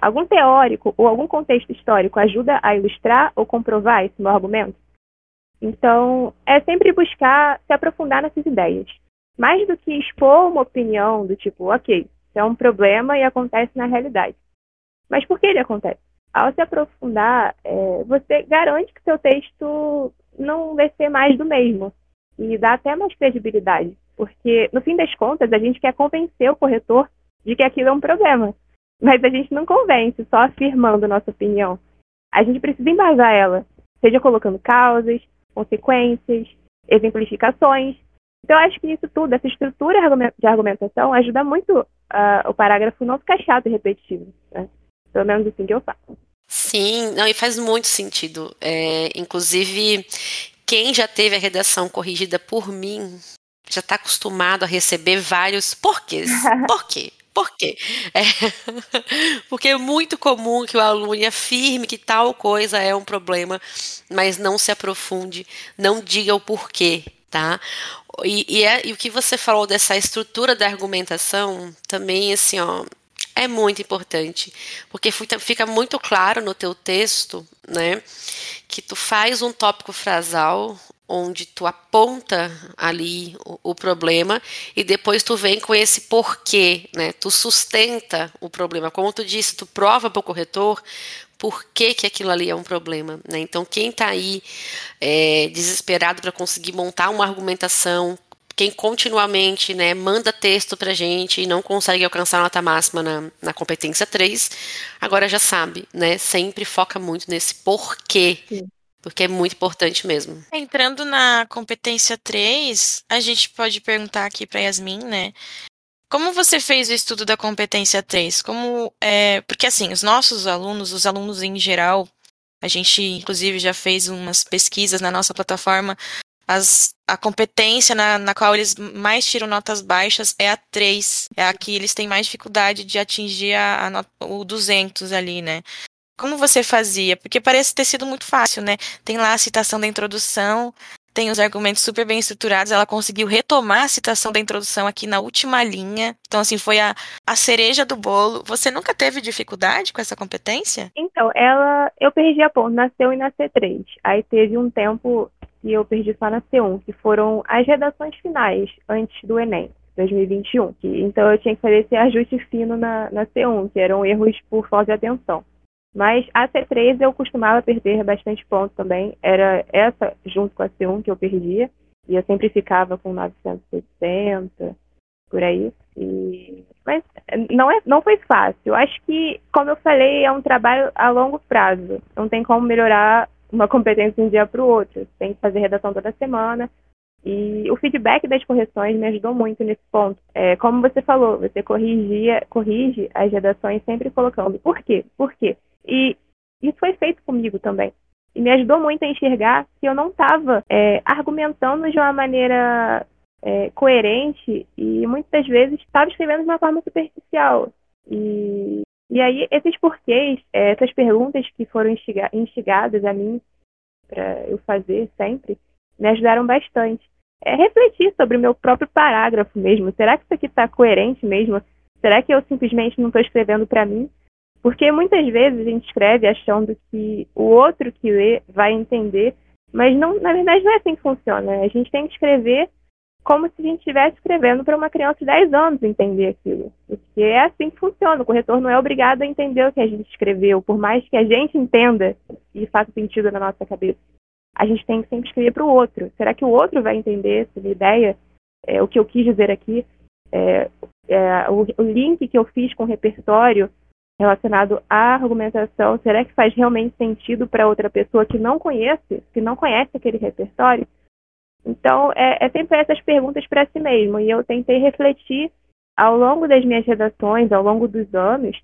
[0.00, 4.76] Algum teórico ou algum contexto histórico ajuda a ilustrar ou comprovar esse meu argumento?
[5.60, 8.88] Então, é sempre buscar se aprofundar nessas ideias.
[9.38, 13.76] Mais do que expor uma opinião do tipo, ok, Isso é um problema e acontece
[13.76, 14.36] na realidade.
[15.08, 16.00] Mas por que ele acontece?
[16.32, 21.92] Ao se aprofundar, é, você garante que seu texto não vai ser mais do mesmo
[22.38, 26.56] e dá até mais credibilidade, porque no fim das contas a gente quer convencer o
[26.56, 27.08] corretor
[27.44, 28.54] de que aquilo é um problema,
[29.02, 31.78] mas a gente não convence só afirmando nossa opinião.
[32.32, 33.66] A gente precisa embasar ela,
[34.00, 35.20] seja colocando causas,
[35.54, 36.48] consequências,
[36.88, 37.96] exemplificações.
[38.44, 39.98] Então, eu acho que isso tudo, essa estrutura
[40.38, 44.32] de argumentação, ajuda muito uh, o parágrafo não ficar chato e repetitivo.
[44.52, 44.68] Né?
[45.12, 46.16] Pelo menos assim que eu faço.
[46.46, 48.54] Sim, não, e faz muito sentido.
[48.60, 50.04] É, inclusive,
[50.66, 53.20] quem já teve a redação corrigida por mim
[53.68, 56.28] já está acostumado a receber vários porquês.
[56.66, 57.12] Por quê?
[57.32, 57.78] Por quê?
[58.12, 58.22] É,
[59.48, 63.60] porque é muito comum que o aluno afirme que tal coisa é um problema,
[64.10, 65.46] mas não se aprofunde,
[65.78, 67.60] não diga o porquê, tá?
[68.24, 72.84] E, e, é, e o que você falou dessa estrutura da argumentação também, assim, ó,
[73.40, 74.52] é muito importante,
[74.90, 78.02] porque fica muito claro no teu texto, né,
[78.68, 80.78] que tu faz um tópico frasal
[81.10, 84.40] onde tu aponta ali o, o, problema
[84.76, 87.12] e depois tu vem com esse porquê, né?
[87.12, 88.92] Tu sustenta o problema.
[88.92, 90.80] Como tu disse, tu prova para o corretor
[91.36, 93.40] por que, que aquilo ali é um problema, né?
[93.40, 94.40] Então, quem está aí
[95.00, 98.16] é, desesperado para conseguir montar uma argumentação
[98.60, 103.30] quem continuamente né, manda texto para gente e não consegue alcançar a nota máxima na,
[103.40, 104.50] na competência 3,
[105.00, 106.18] agora já sabe, né?
[106.18, 108.38] Sempre foca muito nesse porquê.
[108.46, 108.68] Sim.
[109.00, 110.44] Porque é muito importante mesmo.
[110.52, 115.32] Entrando na competência 3, a gente pode perguntar aqui para Yasmin, né?
[116.10, 118.42] Como você fez o estudo da competência 3?
[118.42, 122.06] Como, é, porque assim, os nossos alunos, os alunos em geral,
[122.60, 125.96] a gente inclusive já fez umas pesquisas na nossa plataforma
[126.50, 131.28] as, a competência na, na qual eles mais tiram notas baixas é a 3.
[131.36, 135.62] É a que eles têm mais dificuldade de atingir a, a o 200 ali, né?
[136.18, 137.16] Como você fazia?
[137.16, 138.76] Porque parece ter sido muito fácil, né?
[139.04, 140.74] Tem lá a citação da introdução,
[141.14, 142.72] tem os argumentos super bem estruturados.
[142.72, 146.16] Ela conseguiu retomar a citação da introdução aqui na última linha.
[146.26, 148.42] Então, assim, foi a, a cereja do bolo.
[148.44, 150.90] Você nunca teve dificuldade com essa competência?
[150.96, 151.92] Então, ela.
[152.00, 153.84] Eu perdi a ponto, nasceu e na C3.
[154.02, 158.70] Aí teve um tempo que eu perdi só na C1, que foram as redações finais
[158.88, 159.70] antes do Enem.
[159.96, 160.72] 2021.
[160.74, 164.38] Que, então eu tinha que fazer esse ajuste fino na, na C1, que eram erros
[164.48, 165.44] por falta de atenção.
[165.94, 169.16] Mas a C3 eu costumava perder bastante pontos também.
[169.22, 171.70] Era essa junto com a C1 que eu perdia.
[172.08, 174.76] E eu sempre ficava com 960,
[175.28, 175.72] por aí.
[175.96, 176.64] E...
[176.86, 177.04] Mas
[177.50, 178.74] não, é, não foi fácil.
[178.74, 182.00] Acho que, como eu falei, é um trabalho a longo prazo.
[182.16, 185.06] Não tem como melhorar uma competência de um dia para o outro.
[185.18, 186.70] Tem que fazer redação toda semana.
[187.24, 190.18] E o feedback das correções me ajudou muito nesse ponto.
[190.34, 195.56] É, como você falou, você corrigia, corrige as redações sempre colocando por quê, por quê.
[195.86, 196.16] E
[196.62, 197.92] isso foi feito comigo também.
[198.34, 203.06] E me ajudou muito a enxergar que eu não estava é, argumentando de uma maneira
[203.42, 207.70] é, coerente e muitas vezes estava escrevendo de uma forma superficial.
[208.10, 213.40] E e aí, esses porquês, é, essas perguntas que foram instiga instigadas a mim
[214.08, 215.58] para eu fazer sempre,
[215.98, 217.08] me ajudaram bastante.
[217.42, 219.92] É refletir sobre o meu próprio parágrafo mesmo.
[219.92, 221.60] Será que isso aqui está coerente mesmo?
[222.00, 224.08] Será que eu simplesmente não estou escrevendo para mim?
[224.62, 229.34] Porque muitas vezes a gente escreve achando que o outro que lê vai entender,
[229.72, 231.60] mas não, na verdade não é assim que funciona.
[231.62, 232.68] A gente tem que escrever
[233.22, 236.72] como se a gente estivesse escrevendo para uma criança de 10 anos entender aquilo.
[236.86, 238.22] Porque é assim que funciona.
[238.22, 241.16] O corretor não é obrigado a entender o que a gente escreveu, por mais que
[241.16, 242.16] a gente entenda
[242.54, 243.98] e faça sentido na nossa cabeça.
[244.56, 246.10] A gente tem que sempre escrever para o outro.
[246.16, 248.16] Será que o outro vai entender essa ideia?
[248.66, 249.86] É, o que eu quis dizer aqui?
[250.32, 250.70] É,
[251.08, 253.70] é, o, o link que eu fiz com o repertório
[254.18, 259.40] relacionado à argumentação, será que faz realmente sentido para outra pessoa que não conhece, que
[259.40, 260.86] não conhece aquele repertório?
[261.64, 264.18] Então, é, é sempre essas perguntas para si mesmo.
[264.18, 265.50] E eu tentei refletir
[265.96, 268.58] ao longo das minhas redações, ao longo dos anos,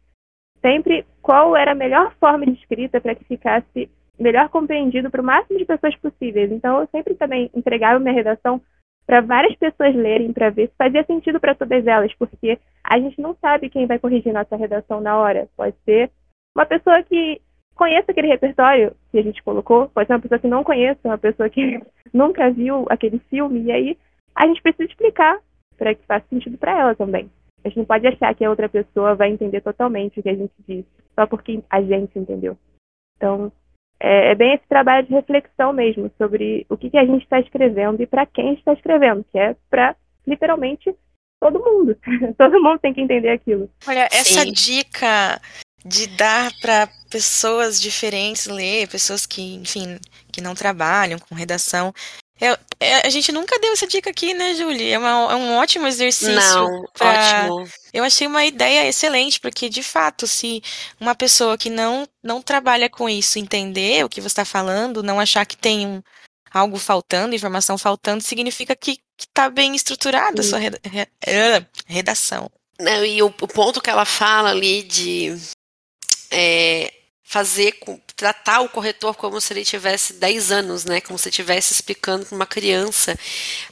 [0.61, 5.25] sempre qual era a melhor forma de escrita para que ficasse melhor compreendido para o
[5.25, 6.51] máximo de pessoas possíveis.
[6.51, 8.61] Então, eu sempre também entregava minha redação
[9.07, 13.21] para várias pessoas lerem, para ver se fazia sentido para todas elas, porque a gente
[13.21, 15.49] não sabe quem vai corrigir nossa redação na hora.
[15.57, 16.11] Pode ser
[16.55, 17.41] uma pessoa que
[17.75, 21.19] conheça aquele repertório que a gente colocou, pode ser uma pessoa que não conheça, uma
[21.19, 21.81] pessoa que
[22.17, 23.99] nunca viu aquele filme, e aí
[24.35, 25.39] a gente precisa explicar
[25.77, 27.31] para que faça sentido para ela também.
[27.65, 30.35] A gente não pode achar que a outra pessoa vai entender totalmente o que a
[30.35, 32.57] gente disse, só porque a gente entendeu.
[33.17, 33.53] Então,
[34.01, 37.41] é, é bem esse trabalho de reflexão mesmo sobre o que, que a gente está
[37.41, 40.95] escrevendo e para quem está escrevendo, que é para, literalmente,
[41.41, 41.97] todo mundo.
[42.39, 43.71] todo mundo tem que entender aquilo.
[43.87, 44.53] Olha, essa Sim.
[44.53, 45.41] dica
[45.87, 49.99] de dar para pessoas diferentes ler, pessoas que, enfim,
[50.33, 51.95] que não trabalham com redação.
[52.39, 54.93] É, é, a gente nunca deu essa dica aqui, né, Julie?
[54.93, 56.35] É, uma, é um ótimo exercício.
[56.35, 57.47] Não, pra...
[57.51, 57.73] ótimo.
[57.93, 60.63] Eu achei uma ideia excelente, porque, de fato, se
[61.01, 65.19] uma pessoa que não, não trabalha com isso entender o que você está falando, não
[65.19, 66.03] achar que tem um,
[66.53, 70.59] algo faltando, informação faltando, significa que está bem estruturada a sua
[71.87, 72.51] redação.
[72.79, 75.35] Não, e o, o, ponto que ela fala ali de
[76.31, 76.93] é,
[77.29, 77.77] fazer,
[78.15, 81.01] tratar o corretor como se ele tivesse 10 anos, né?
[81.01, 83.19] Como se estivesse explicando para uma criança.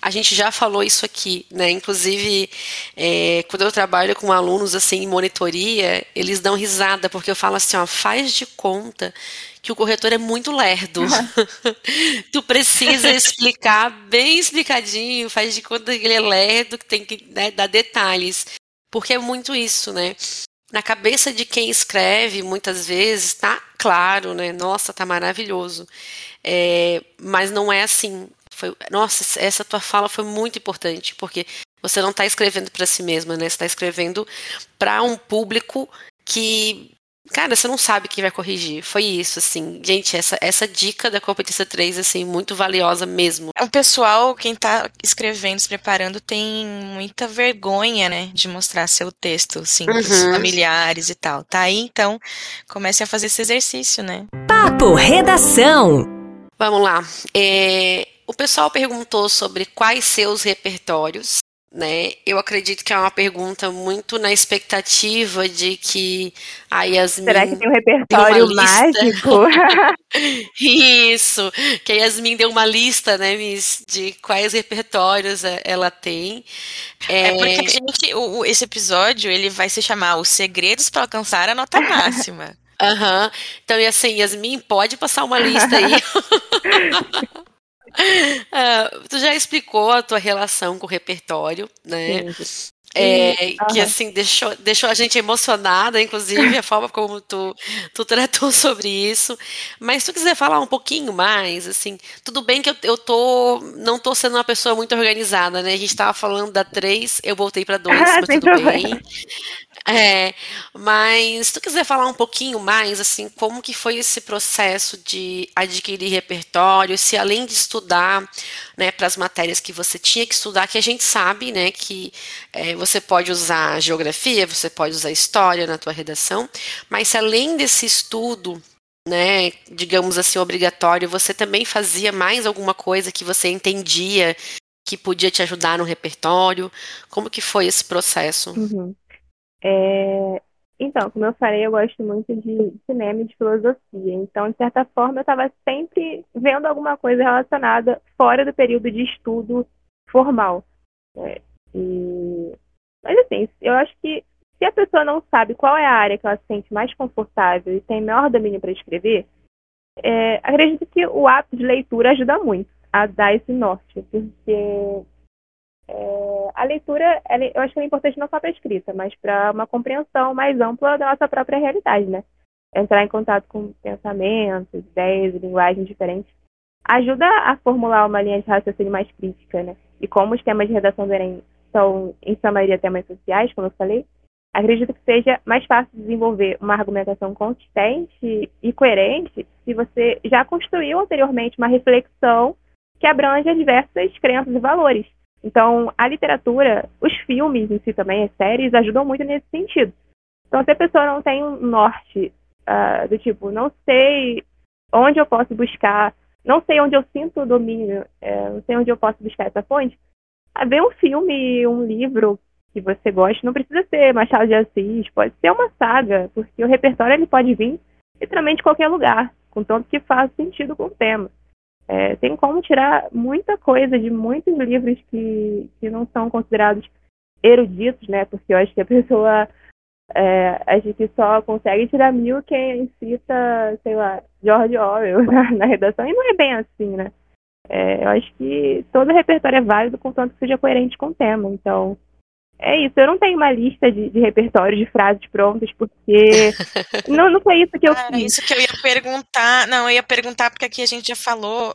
[0.02, 1.70] A gente já falou isso aqui, né?
[1.70, 2.50] Inclusive,
[2.96, 7.54] é, quando eu trabalho com alunos assim em monitoria, eles dão risada, porque eu falo
[7.54, 9.14] assim, ó, faz de conta
[9.62, 11.02] que o corretor é muito lerdo.
[12.32, 17.24] tu precisa explicar bem explicadinho, faz de conta que ele é lerdo, que tem que
[17.30, 18.46] né, dar detalhes.
[18.90, 20.16] Porque é muito isso, né?
[20.74, 24.52] Na cabeça de quem escreve, muitas vezes, tá claro, né?
[24.52, 25.86] Nossa, tá maravilhoso.
[26.42, 28.28] É, mas não é assim.
[28.50, 31.46] Foi, nossa, essa tua fala foi muito importante, porque
[31.80, 33.42] você não está escrevendo para si mesma, né?
[33.48, 34.26] Você está escrevendo
[34.76, 35.88] para um público
[36.24, 36.90] que
[37.32, 38.82] Cara, você não sabe quem vai corrigir.
[38.82, 39.80] Foi isso, assim.
[39.82, 43.50] Gente, essa, essa dica da competência 3, assim, muito valiosa mesmo.
[43.60, 49.60] O pessoal, quem tá escrevendo, se preparando, tem muita vergonha, né, de mostrar seu texto,
[49.60, 49.94] assim, uhum.
[49.94, 51.42] pros familiares e tal.
[51.44, 52.20] Tá aí, então,
[52.68, 54.26] comece a fazer esse exercício, né?
[54.46, 56.06] Papo Redação.
[56.58, 57.04] Vamos lá.
[57.34, 61.43] É, o pessoal perguntou sobre quais seus repertórios
[61.74, 62.12] né?
[62.24, 66.32] Eu acredito que é uma pergunta muito na expectativa de que
[66.70, 67.24] a Yasmin.
[67.24, 69.48] Será que tem um repertório mágico?
[70.60, 71.52] Isso,
[71.84, 76.44] que a Yasmin deu uma lista, né, Miss, de quais repertórios ela tem.
[77.08, 81.02] É, é porque a gente, o, esse episódio ele vai se chamar Os Segredos para
[81.02, 82.56] Alcançar a Nota Máxima.
[82.80, 83.24] Aham.
[83.24, 83.30] Uhum.
[83.64, 85.94] Então, e assim, Yasmin, pode passar uma lista aí.
[87.94, 92.32] Uh, tu já explicou a tua relação com o repertório, né?
[92.32, 92.72] Sim.
[92.96, 97.52] É, que assim deixou, deixou a gente emocionada, inclusive a forma como tu,
[97.92, 99.36] tu tratou sobre isso.
[99.80, 103.60] Mas se tu quiser falar um pouquinho mais, assim, tudo bem que eu, eu tô
[103.76, 105.74] não tô sendo uma pessoa muito organizada, né?
[105.74, 109.00] A gente tava falando da 3, eu voltei para 2, ah, mas tudo bem.
[109.86, 110.34] É,
[110.72, 115.46] mas se tu quiser falar um pouquinho mais, assim, como que foi esse processo de
[115.54, 118.26] adquirir repertório, se além de estudar,
[118.78, 122.10] né, para as matérias que você tinha que estudar, que a gente sabe, né, que
[122.50, 126.48] é, você pode usar geografia, você pode usar história na tua redação,
[126.88, 128.62] mas se além desse estudo,
[129.06, 134.34] né, digamos assim, obrigatório, você também fazia mais alguma coisa que você entendia
[134.86, 136.70] que podia te ajudar no repertório?
[137.08, 138.50] Como que foi esse processo?
[138.50, 138.94] Uhum.
[139.64, 140.42] É,
[140.78, 143.80] então, como eu falei, eu gosto muito de cinema e de filosofia.
[143.92, 149.02] Então, de certa forma, eu estava sempre vendo alguma coisa relacionada fora do período de
[149.02, 149.66] estudo
[150.10, 150.64] formal.
[151.16, 151.36] Né?
[151.74, 152.52] E...
[153.02, 154.24] Mas, assim, eu acho que
[154.58, 157.74] se a pessoa não sabe qual é a área que ela se sente mais confortável
[157.74, 159.26] e tem maior domínio para escrever,
[160.02, 165.04] é, acredito que o hábito de leitura ajuda muito a dar esse norte, porque
[165.88, 169.14] é, a leitura, ela, eu acho que é importante não só para a escrita, mas
[169.16, 172.24] para uma compreensão mais ampla da nossa própria realidade, né?
[172.74, 176.32] Entrar em contato com pensamentos, ideias, linguagens diferentes
[176.84, 179.76] ajuda a formular uma linha de raciocínio mais crítica, né?
[180.00, 181.42] E como os temas de redação do Enem
[181.72, 184.04] são, em sua maioria, temas sociais, como eu falei,
[184.52, 191.00] acredito que seja mais fácil desenvolver uma argumentação consistente e coerente se você já construiu
[191.00, 192.54] anteriormente uma reflexão
[193.00, 195.06] que abrange diversas crenças e valores.
[195.44, 199.92] Então, a literatura, os filmes em si também, as séries, ajudam muito nesse sentido.
[200.48, 204.42] Então, se a pessoa não tem um norte uh, do tipo, não sei
[204.90, 208.90] onde eu posso buscar, não sei onde eu sinto o domínio, é, não sei onde
[208.90, 209.98] eu posso buscar essa fonte,
[210.58, 212.38] uh, ver um filme, um livro
[212.72, 216.68] que você gosta, não precisa ser Machado de Assis, pode ser uma saga, porque o
[216.68, 217.78] repertório ele pode vir
[218.18, 221.30] literalmente de qualquer lugar, contanto que faz sentido com o tema.
[221.86, 226.88] É, tem como tirar muita coisa de muitos livros que, que não são considerados
[227.42, 228.24] eruditos, né?
[228.24, 229.48] Porque eu acho que a pessoa
[230.14, 235.66] é, acha que só consegue tirar mil quem cita, sei lá, George Orwell na, na
[235.66, 237.12] redação, e não é bem assim, né?
[237.68, 241.48] É, eu acho que todo repertório é válido, contanto que seja coerente com o tema.
[241.50, 241.96] Então,
[242.64, 242.94] é isso.
[242.96, 246.52] Eu não tenho uma lista de, de repertório de frases prontas, porque
[247.08, 248.32] não, não foi isso que eu fiz.
[248.32, 249.66] Isso que eu ia perguntar.
[249.68, 251.74] Não, eu ia perguntar porque aqui a gente já falou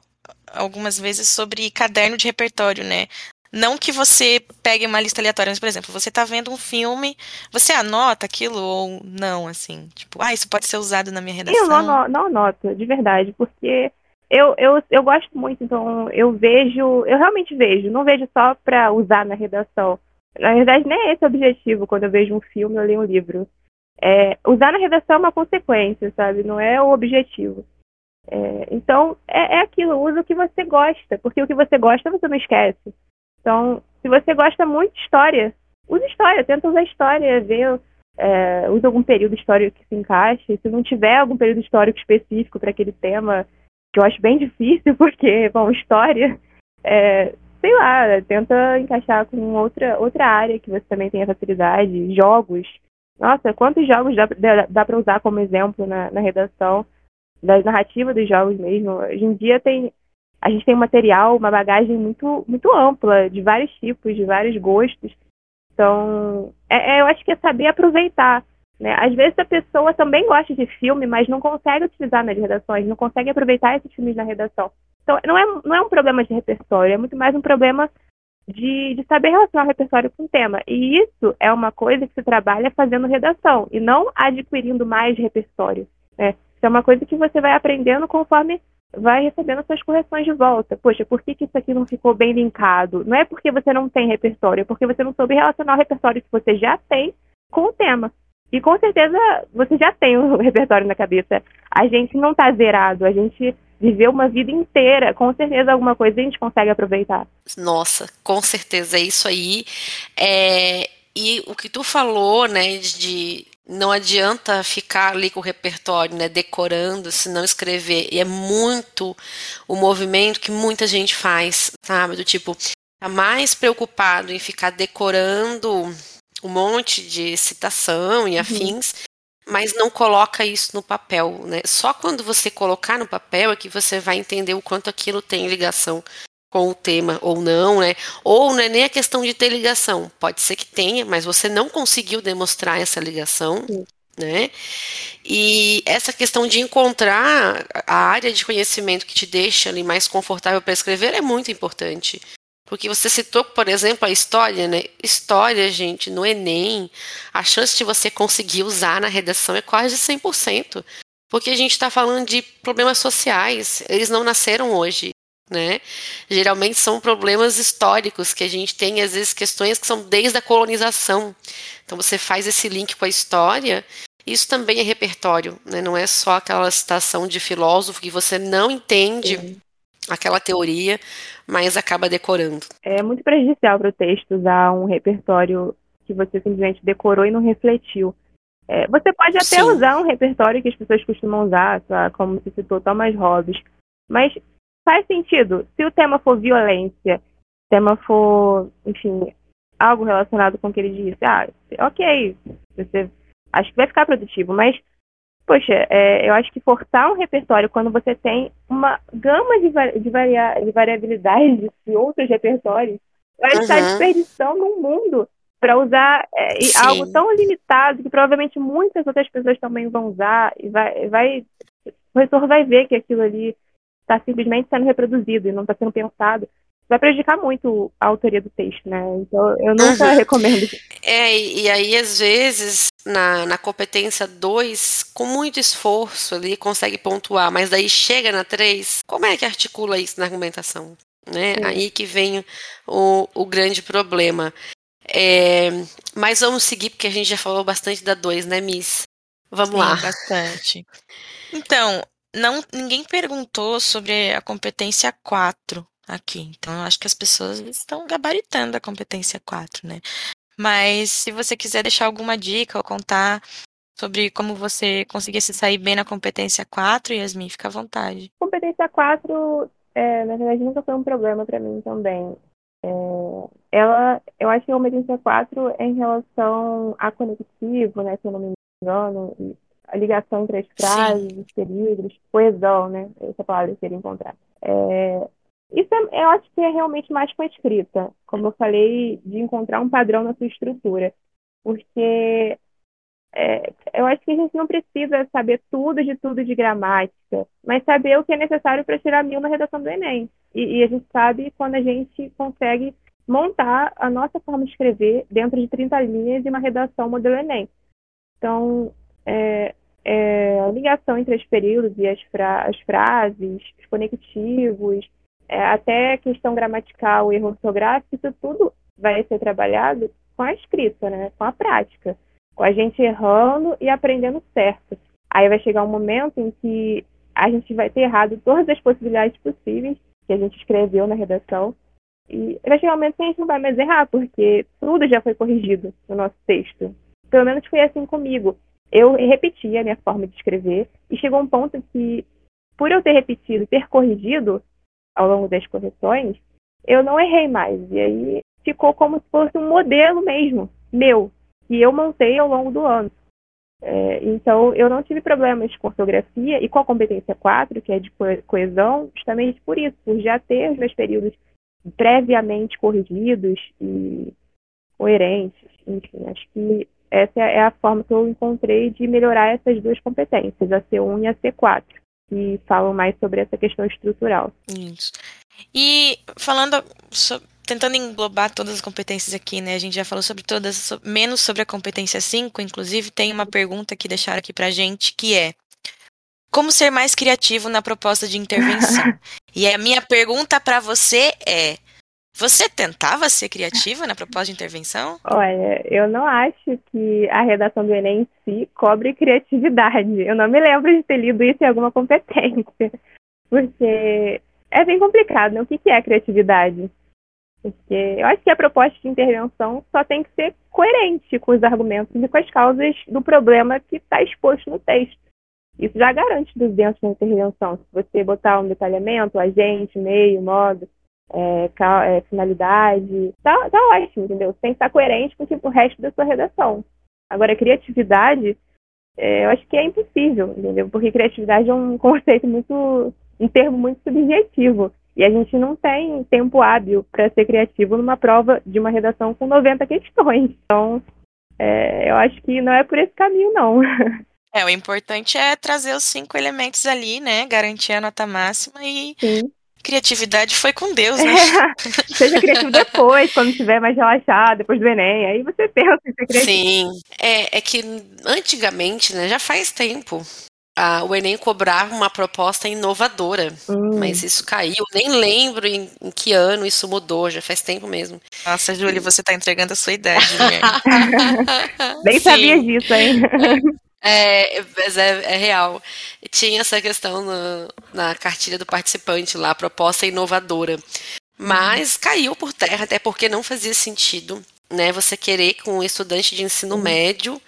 [0.54, 3.08] algumas vezes sobre caderno de repertório, né?
[3.52, 7.15] Não que você pegue uma lista aleatória, mas, por exemplo, você tá vendo um filme,
[7.52, 9.90] você anota aquilo ou não, assim?
[9.96, 11.63] Tipo, ah, isso pode ser usado na minha redação?
[11.63, 13.92] Eu não, não anoto, de verdade, porque
[14.29, 18.92] eu, eu, eu gosto muito, então eu vejo, eu realmente vejo, não vejo só para
[18.92, 20.00] usar na redação.
[20.40, 23.06] Na verdade, nem é esse o objetivo quando eu vejo um filme ou leio um
[23.06, 23.48] livro.
[24.02, 26.44] É, usar na redação é uma consequência, sabe?
[26.44, 27.65] Não é o objetivo.
[28.31, 32.12] É, então, é, é aquilo, usa o que você gosta, porque o que você gosta
[32.12, 32.94] você não esquece.
[33.42, 35.54] Então, se você gosta muito de história,
[35.87, 37.79] use história, tenta usar história, ver,
[38.17, 40.58] é, usa algum período histórico que se encaixe.
[40.58, 43.46] Se não tiver algum período histórico específico para aquele tema,
[43.94, 46.40] que eu acho bem difícil, porque, bom, história,
[46.83, 52.67] é, sei lá, tenta encaixar com outra, outra área que você também tenha facilidade, jogos.
[53.19, 56.85] Nossa, quantos jogos dá, dá, dá para usar como exemplo na, na redação,
[57.43, 58.91] da narrativa dos jogos mesmo?
[58.91, 59.91] Hoje em dia tem
[60.41, 64.55] a gente tem um material, uma bagagem muito, muito ampla, de vários tipos, de vários
[64.57, 65.13] gostos.
[65.73, 68.43] Então, é, é, eu acho que é saber aproveitar.
[68.79, 68.95] Né?
[68.97, 72.95] Às vezes a pessoa também gosta de filme, mas não consegue utilizar nas redações, não
[72.95, 74.71] consegue aproveitar esses filmes na redação.
[75.04, 77.89] Então, não é, não é um problema de repertório, é muito mais um problema
[78.47, 80.62] de, de saber relacionar o repertório com o tema.
[80.67, 85.87] E isso é uma coisa que se trabalha fazendo redação, e não adquirindo mais repertório.
[86.17, 86.29] Né?
[86.29, 88.62] Isso é uma coisa que você vai aprendendo conforme
[88.95, 90.75] vai recebendo suas correções de volta.
[90.77, 93.06] Poxa, por que, que isso aqui não ficou bem linkado?
[93.06, 96.21] Não é porque você não tem repertório, é porque você não soube relacionar o repertório
[96.21, 97.13] que você já tem
[97.52, 98.12] com o tema.
[98.52, 99.17] E com certeza
[99.54, 101.43] você já tem o repertório na cabeça.
[101.69, 105.13] A gente não está zerado, a gente viveu uma vida inteira.
[105.13, 107.27] Com certeza alguma coisa a gente consegue aproveitar.
[107.58, 109.65] Nossa, com certeza é isso aí.
[110.17, 116.15] É, e o que tu falou, né, de não adianta ficar ali com o repertório,
[116.15, 118.08] né, decorando, se não escrever.
[118.12, 119.15] E é muito
[119.67, 122.15] o movimento que muita gente faz, sabe?
[122.15, 122.58] Do tipo,
[123.00, 125.94] tá mais preocupado em ficar decorando
[126.44, 128.42] um monte de citação e uhum.
[128.42, 129.00] afins, uhum.
[129.50, 131.62] Mas não coloca isso no papel, né?
[131.65, 135.47] Só quando você colocar no papel é que você vai entender o quanto aquilo tem
[135.47, 136.04] ligação
[136.50, 137.95] com o tema ou não, né?
[138.23, 140.12] Ou não é nem a questão de ter ligação.
[140.19, 143.65] Pode ser que tenha, mas você não conseguiu demonstrar essa ligação.
[143.67, 143.85] Sim.
[144.17, 144.52] Né?
[145.23, 150.62] E essa questão de encontrar a área de conhecimento que te deixa ali mais confortável
[150.62, 152.19] para escrever é muito importante.
[152.70, 154.84] Porque você citou, por exemplo, a história, né?
[155.04, 156.90] História, gente, no Enem,
[157.34, 160.84] a chance de você conseguir usar na redação é quase 100%.
[161.30, 165.12] Porque a gente está falando de problemas sociais, eles não nasceram hoje
[165.50, 165.82] né?
[166.30, 170.42] Geralmente são problemas históricos que a gente tem, às vezes questões que são desde a
[170.42, 171.36] colonização.
[171.84, 173.84] Então você faz esse link com a história.
[174.26, 175.82] Isso também é repertório, né?
[175.82, 179.58] Não é só aquela citação de filósofo que você não entende Sim.
[180.13, 180.99] Aquela teoria,
[181.47, 182.65] mas acaba decorando.
[182.83, 187.41] É muito prejudicial para o texto usar um repertório que você simplesmente decorou e não
[187.41, 188.15] refletiu.
[188.67, 189.63] É, você pode até Sim.
[189.63, 192.10] usar um repertório que as pessoas costumam usar, tá?
[192.12, 193.60] como se citou Thomas Hobbes,
[194.10, 194.33] mas
[194.87, 195.67] faz sentido.
[195.75, 199.33] Se o tema for violência, se o tema for, enfim,
[199.79, 201.47] algo relacionado com o que ele disse, ah,
[201.79, 202.37] ok,
[202.75, 203.10] você
[203.53, 204.79] acho que vai ficar produtivo, mas
[205.50, 210.10] poxa, é, eu acho que forçar um repertório quando você tem uma gama de, de,
[210.12, 213.00] varia de variabilidade de outros repertórios,
[213.39, 213.62] vai uhum.
[213.62, 215.27] estar desperdiçando um mundo
[215.60, 220.69] para usar é, algo tão limitado que provavelmente muitas outras pessoas também vão usar e
[220.69, 221.45] vai, vai
[221.83, 223.58] o professor vai ver que aquilo ali
[224.02, 226.47] está simplesmente sendo reproduzido e não está sendo pensado,
[226.90, 229.00] vai prejudicar muito a autoria do texto, né?
[229.21, 230.17] Então eu nunca uhum.
[230.17, 230.67] recomendo.
[231.04, 237.52] É, e aí às vezes na, na competência 2, com muito esforço ali, consegue pontuar,
[237.52, 240.98] mas daí chega na 3, como é que articula isso na argumentação?
[241.31, 241.56] Né?
[241.63, 242.44] Aí que vem
[242.87, 244.52] o, o grande problema.
[245.08, 245.69] É,
[246.15, 249.04] mas vamos seguir, porque a gente já falou bastante da 2, né, Miss?
[249.52, 249.96] Vamos Sim, lá.
[249.96, 250.85] Bastante.
[251.52, 252.04] Então,
[252.35, 256.51] não ninguém perguntou sobre a competência 4 aqui.
[256.57, 259.99] Então, eu acho que as pessoas estão gabaritando a competência 4, né?
[260.57, 263.41] Mas se você quiser deixar alguma dica ou contar
[263.97, 268.31] sobre como você conseguia se sair bem na competência 4, Yasmin, fica à vontade.
[268.39, 272.35] Competência 4, é, na verdade, nunca foi um problema para mim também.
[272.83, 272.89] É,
[273.71, 278.31] ela, eu acho que a competência 4 é em relação a conectivo, né, se eu
[278.31, 279.35] não me engano,
[279.91, 281.41] a ligação entre as frases, Sim.
[281.41, 283.10] os períodos, coesão, né?
[283.21, 284.35] Essa palavra que eu queria encontrar.
[284.62, 285.27] É,
[285.72, 289.40] isso é, eu acho que é realmente mais com a escrita, como eu falei, de
[289.40, 291.13] encontrar um padrão na sua estrutura.
[291.63, 292.58] Porque
[293.36, 297.84] é, eu acho que a gente não precisa saber tudo de tudo de gramática, mas
[297.84, 300.30] saber o que é necessário para tirar mil na redação do Enem.
[300.56, 302.96] E, e, a gente sabe quando a gente consegue
[303.28, 307.70] montar a nossa forma de escrever dentro de 30 linhas e uma redação modelo Enem.
[308.38, 308.92] Então,
[309.26, 315.08] é, é, a ligação entre os períodos e as, fra as frases, os conectivos,
[315.50, 321.31] é, até questão gramatical, erro ortográfico, isso tudo vai ser trabalhado com a escrita, né?
[321.37, 322.15] com a prática,
[322.56, 324.97] com a gente errando e aprendendo certo.
[325.29, 329.37] Aí vai chegar um momento em que a gente vai ter errado todas as possibilidades
[329.41, 329.97] possíveis
[330.27, 331.75] que a gente escreveu na redação.
[332.29, 335.19] E vai chegar um momento que a gente não vai mais errar, porque tudo já
[335.21, 336.93] foi corrigido no nosso texto.
[337.29, 338.56] Pelo menos foi assim comigo.
[338.91, 342.23] Eu repeti a minha forma de escrever e chegou um ponto que,
[342.77, 344.62] por eu ter repetido, ter corrigido
[345.20, 346.38] ao longo das correções,
[346.88, 347.80] eu não errei mais.
[347.92, 351.30] E aí ficou como se fosse um modelo mesmo, meu,
[351.67, 353.12] que eu montei ao longo do ano.
[353.82, 358.00] É, então, eu não tive problemas com ortografia e com a competência 4, que é
[358.00, 358.12] de
[358.48, 361.34] coesão, justamente por isso, por já ter os meus períodos
[361.98, 364.34] previamente corrigidos e
[364.98, 365.70] coerentes.
[365.86, 370.72] Enfim, acho que essa é a forma que eu encontrei de melhorar essas duas competências,
[370.72, 371.84] a C1 e a C4,
[372.30, 374.54] que falam mais sobre essa questão estrutural.
[374.67, 375.12] Isso.
[375.73, 379.75] E falando sobre tentando englobar todas as competências aqui, né?
[379.75, 383.96] A gente já falou sobre todas, menos sobre a competência 5, inclusive tem uma pergunta
[383.96, 385.54] que deixaram aqui pra gente, que é
[386.52, 389.04] como ser mais criativo na proposta de intervenção?
[389.56, 391.77] e a minha pergunta para você é:
[392.40, 395.17] você tentava ser criativa na proposta de intervenção?
[395.25, 400.21] Olha, eu não acho que a redação do Enem em si cobre criatividade.
[400.21, 402.65] Eu não me lembro de ter lido isso em alguma competência.
[403.50, 405.62] Porque é bem complicado, né?
[405.62, 406.90] O que é criatividade?
[407.62, 411.63] Porque eu acho que a proposta de intervenção só tem que ser coerente com os
[411.63, 415.19] argumentos e com as causas do problema que está exposto no texto.
[415.77, 417.77] Isso já garante 200 na intervenção.
[417.77, 420.87] Se você botar um detalhamento, agente, meio, modo,
[421.34, 421.69] é,
[422.08, 424.52] é, finalidade, tá, tá ótimo, entendeu?
[424.52, 426.84] Você tem que estar coerente com o resto da sua redação.
[427.30, 428.58] Agora, criatividade,
[429.17, 430.90] é, eu acho que é impossível, entendeu?
[430.90, 434.92] Porque criatividade é um conceito muito, um termo muito subjetivo.
[435.15, 439.34] E a gente não tem tempo hábil para ser criativo numa prova de uma redação
[439.34, 440.52] com 90 questões.
[440.63, 441.04] Então,
[441.60, 443.82] é, eu acho que não é por esse caminho, não.
[444.52, 447.46] É, o importante é trazer os cinco elementos ali, né?
[447.46, 449.52] Garantir a nota máxima e Sim.
[449.84, 451.34] Criatividade foi com Deus, né?
[451.34, 455.25] É, seja criativo depois, quando estiver mais relaxado, depois do Enem.
[455.25, 456.46] Aí você pensa em ser criativo.
[456.46, 457.84] Sim, é, é que
[458.25, 459.27] antigamente, né?
[459.27, 460.25] Já faz tempo
[460.80, 463.54] a, o Enem cobrar uma proposta inovadora.
[463.67, 464.00] Hum.
[464.00, 464.86] Mas isso caiu.
[464.94, 468.21] Nem lembro em, em, que ano isso mudou, já faz tempo mesmo.
[468.46, 470.25] Nossa, Júlia, você está entregando a sua idade.
[472.06, 472.23] Nem Sim.
[472.23, 473.21] sabia disso, hein?
[474.02, 475.81] É, mas é, é, real.
[476.31, 480.77] Tinha essa questão no, na cartilha do participante lá, proposta inovadora.
[481.37, 486.35] Mas caiu por terra, até porque não fazia sentido né, você querer com um estudante
[486.35, 486.81] de ensino uhum.
[486.81, 487.41] médio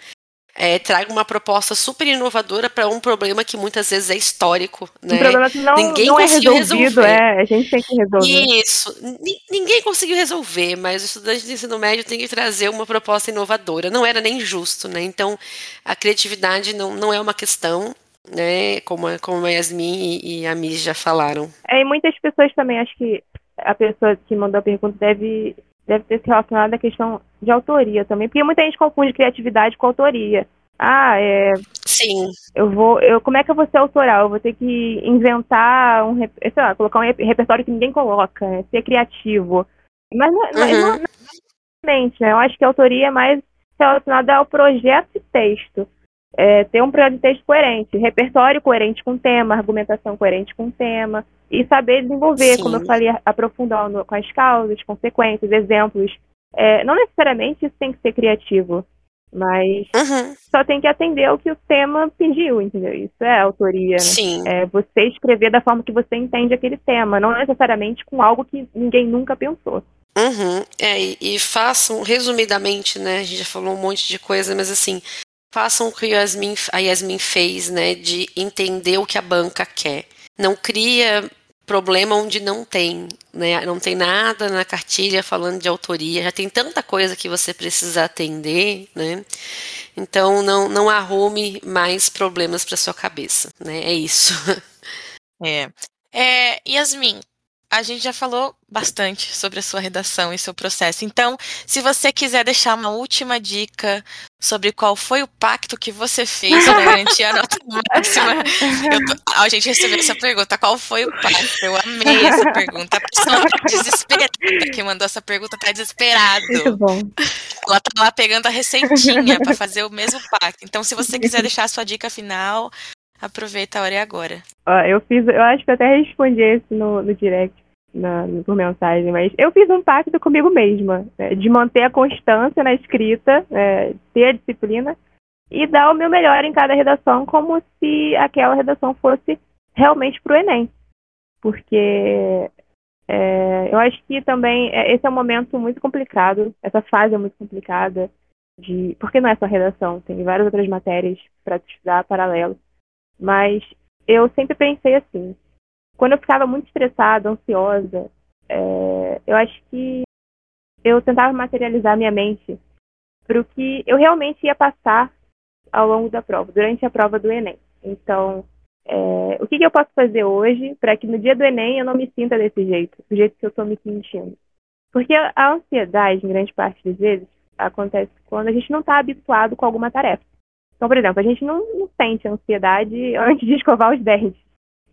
[0.62, 4.88] é, traga uma proposta super inovadora para um problema que muitas vezes é histórico.
[5.02, 5.16] Né?
[5.16, 7.20] Um problema que não, ninguém não é conseguiu resolvido, resolver.
[7.20, 8.60] É, a gente tem que resolver.
[8.60, 9.18] Isso,
[9.50, 13.90] ninguém conseguiu resolver, mas o estudante de ensino médio tem que trazer uma proposta inovadora.
[13.90, 15.02] Não era nem justo, né?
[15.02, 15.36] Então,
[15.84, 17.92] a criatividade não, não é uma questão,
[18.32, 18.78] né?
[18.82, 21.50] Como, como a Yasmin e, e a Miss já falaram.
[21.68, 23.20] É, e muitas pessoas também, acho que
[23.58, 25.56] a pessoa que mandou a pergunta deve
[25.86, 29.86] deve ter se relacionado à questão de autoria também, porque muita gente confunde criatividade com
[29.86, 30.46] autoria.
[30.78, 31.52] Ah, é.
[31.86, 32.30] Sim.
[32.54, 33.00] Eu vou.
[33.00, 34.22] Eu, como é que eu vou ser autoral?
[34.22, 36.18] Eu vou ter que inventar um.
[36.18, 38.64] Sei lá, colocar um repertório que ninguém coloca, né?
[38.70, 39.66] ser criativo.
[40.12, 40.50] Mas não, uhum.
[40.52, 41.02] não, não,
[41.84, 42.10] né?
[42.20, 43.40] Eu acho que a autoria é mais
[43.78, 45.86] relacionada ao projeto de texto.
[46.34, 50.68] É, ter um projeto de texto coerente, repertório coerente com o tema, argumentação coerente com
[50.68, 52.62] o tema e saber desenvolver, Sim.
[52.62, 56.10] como eu falei, aprofundando com as causas, consequências, exemplos.
[56.56, 58.84] É, não necessariamente isso tem que ser criativo,
[59.30, 60.34] mas uhum.
[60.50, 62.94] só tem que atender ao que o tema pediu, entendeu?
[62.94, 63.98] Isso é autoria, né?
[63.98, 64.42] Sim.
[64.46, 68.66] É você escrever da forma que você entende aquele tema, não necessariamente com algo que
[68.74, 69.82] ninguém nunca pensou.
[70.16, 70.62] Uhum.
[70.80, 73.18] É, e, e façam, resumidamente, né?
[73.18, 75.02] A gente já falou um monte de coisa, mas assim,
[75.52, 77.94] façam o que Yasmin, a Yasmin fez, né?
[77.94, 80.04] De entender o que a banca quer.
[80.38, 81.30] Não cria
[81.72, 83.64] problema onde não tem, né?
[83.64, 88.04] Não tem nada na cartilha falando de autoria, já tem tanta coisa que você precisa
[88.04, 89.24] atender, né?
[89.96, 93.78] Então não, não arrume mais problemas para sua cabeça, né?
[93.84, 94.34] É isso.
[95.44, 95.68] É.
[96.12, 96.60] é.
[96.68, 97.18] Yasmin,
[97.72, 101.06] a gente já falou bastante sobre a sua redação e seu processo.
[101.06, 104.04] Então, se você quiser deixar uma última dica
[104.38, 108.44] sobre qual foi o pacto que você fez para garantir a nota máxima.
[108.44, 111.64] Tô, a gente recebeu essa pergunta, qual foi o pacto?
[111.64, 112.98] Eu amei essa pergunta.
[112.98, 114.30] A pessoa tá desesperada
[114.74, 116.44] que mandou essa pergunta tá desesperado.
[116.50, 117.00] Muito bom.
[117.66, 120.62] Ela tá lá pegando a receitinha para fazer o mesmo pacto.
[120.62, 122.70] Então, se você quiser deixar a sua dica final,
[123.18, 124.42] aproveita a hora e agora.
[124.86, 127.61] Eu fiz, eu acho que eu até respondi esse no, no direct
[127.94, 132.62] na, por mensagem, mas eu fiz um pacto comigo mesma, né, de manter a constância
[132.62, 134.96] na escrita, é, ter a disciplina
[135.50, 139.38] e dar o meu melhor em cada redação, como se aquela redação fosse
[139.74, 140.70] realmente para o Enem.
[141.40, 142.50] Porque
[143.08, 147.18] é, eu acho que também é, esse é um momento muito complicado, essa fase é
[147.18, 148.10] muito complicada,
[148.58, 152.56] de, porque não é só redação, tem várias outras matérias para estudar paralelo.
[153.20, 153.62] Mas
[154.06, 155.36] eu sempre pensei assim,
[156.02, 158.10] quando eu ficava muito estressada, ansiosa,
[158.48, 160.02] é, eu acho que
[160.82, 162.58] eu tentava materializar minha mente
[163.24, 165.12] para o que eu realmente ia passar
[165.70, 167.56] ao longo da prova, durante a prova do Enem.
[167.84, 168.44] Então,
[168.84, 171.84] é, o que, que, eu posso fazer hoje para que no dia do Enem eu
[171.84, 174.36] não me sinta desse jeito, do jeito que eu estou me sentindo?
[174.92, 179.54] Porque a ansiedade, em grande parte das vezes, acontece quando a gente não está habituado
[179.54, 180.24] com alguma tarefa.
[180.74, 184.42] Então, por exemplo, a gente não, não sente ansiedade antes de escovar os dentes.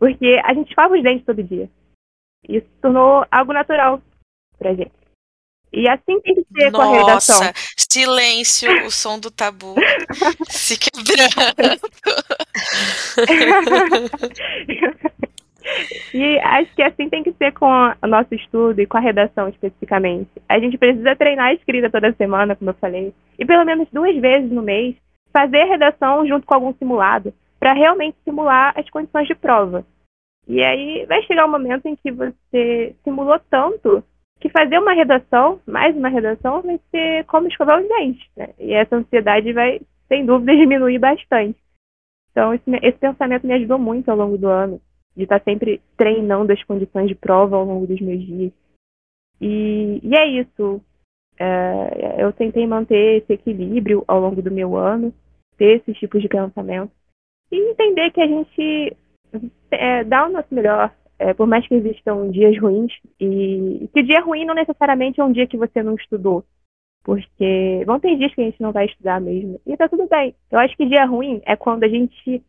[0.00, 1.68] Porque a gente escova os dentes todo dia.
[2.48, 4.00] Isso se tornou algo natural
[4.58, 4.90] pra gente.
[5.72, 7.38] E assim tem que ser Nossa, com a redação.
[7.38, 9.76] Nossa, silêncio, o som do tabu
[10.48, 11.30] se quebrando.
[16.14, 19.48] e acho que assim tem que ser com o nosso estudo e com a redação
[19.48, 20.30] especificamente.
[20.48, 24.16] A gente precisa treinar a escrita toda semana, como eu falei, e pelo menos duas
[24.16, 24.96] vezes no mês
[25.32, 29.84] fazer a redação junto com algum simulado para realmente simular as condições de prova.
[30.48, 34.02] E aí vai chegar um momento em que você simulou tanto
[34.40, 38.26] que fazer uma redação, mais uma redação, vai ser como escovar os dentes.
[38.34, 38.48] Né?
[38.58, 41.60] E essa ansiedade vai, sem dúvida, diminuir bastante.
[42.30, 44.80] Então, esse, esse pensamento me ajudou muito ao longo do ano,
[45.14, 48.52] de estar sempre treinando as condições de prova ao longo dos meus dias.
[49.38, 50.80] E, e é isso.
[51.38, 55.12] É, eu tentei manter esse equilíbrio ao longo do meu ano,
[55.58, 56.92] ter esses tipos de pensamento
[57.50, 58.96] e entender que a gente
[59.70, 64.20] é, dá o nosso melhor, é, por mais que existam dias ruins, e que dia
[64.20, 66.44] ruim não necessariamente é um dia que você não estudou,
[67.02, 70.34] porque vão ter dias que a gente não vai estudar mesmo, e tá tudo bem.
[70.50, 72.42] Eu acho que dia ruim é quando a gente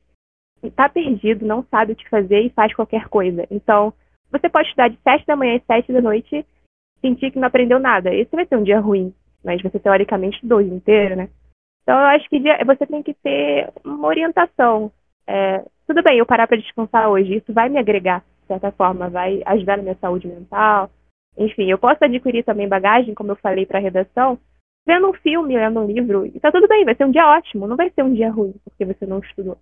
[0.76, 3.48] tá perdido, não sabe o que fazer e faz qualquer coisa.
[3.50, 3.94] Então,
[4.32, 6.46] você pode estudar de 7 da manhã às 7 da noite,
[7.02, 8.14] sentir que não aprendeu nada.
[8.14, 11.30] Esse vai ser um dia ruim, mas você teoricamente estudou o dia inteiro, né?
[11.84, 14.92] Então, eu acho que você tem que ter uma orientação.
[15.28, 19.10] É, tudo bem, eu parar para descansar hoje, isso vai me agregar, de certa forma,
[19.10, 20.90] vai ajudar na minha saúde mental.
[21.38, 24.38] Enfim, eu posso adquirir também bagagem, como eu falei, para redação,
[24.86, 27.68] vendo um filme, lendo um livro, e tá tudo bem, vai ser um dia ótimo,
[27.68, 29.58] não vai ser um dia ruim, porque você não estudou.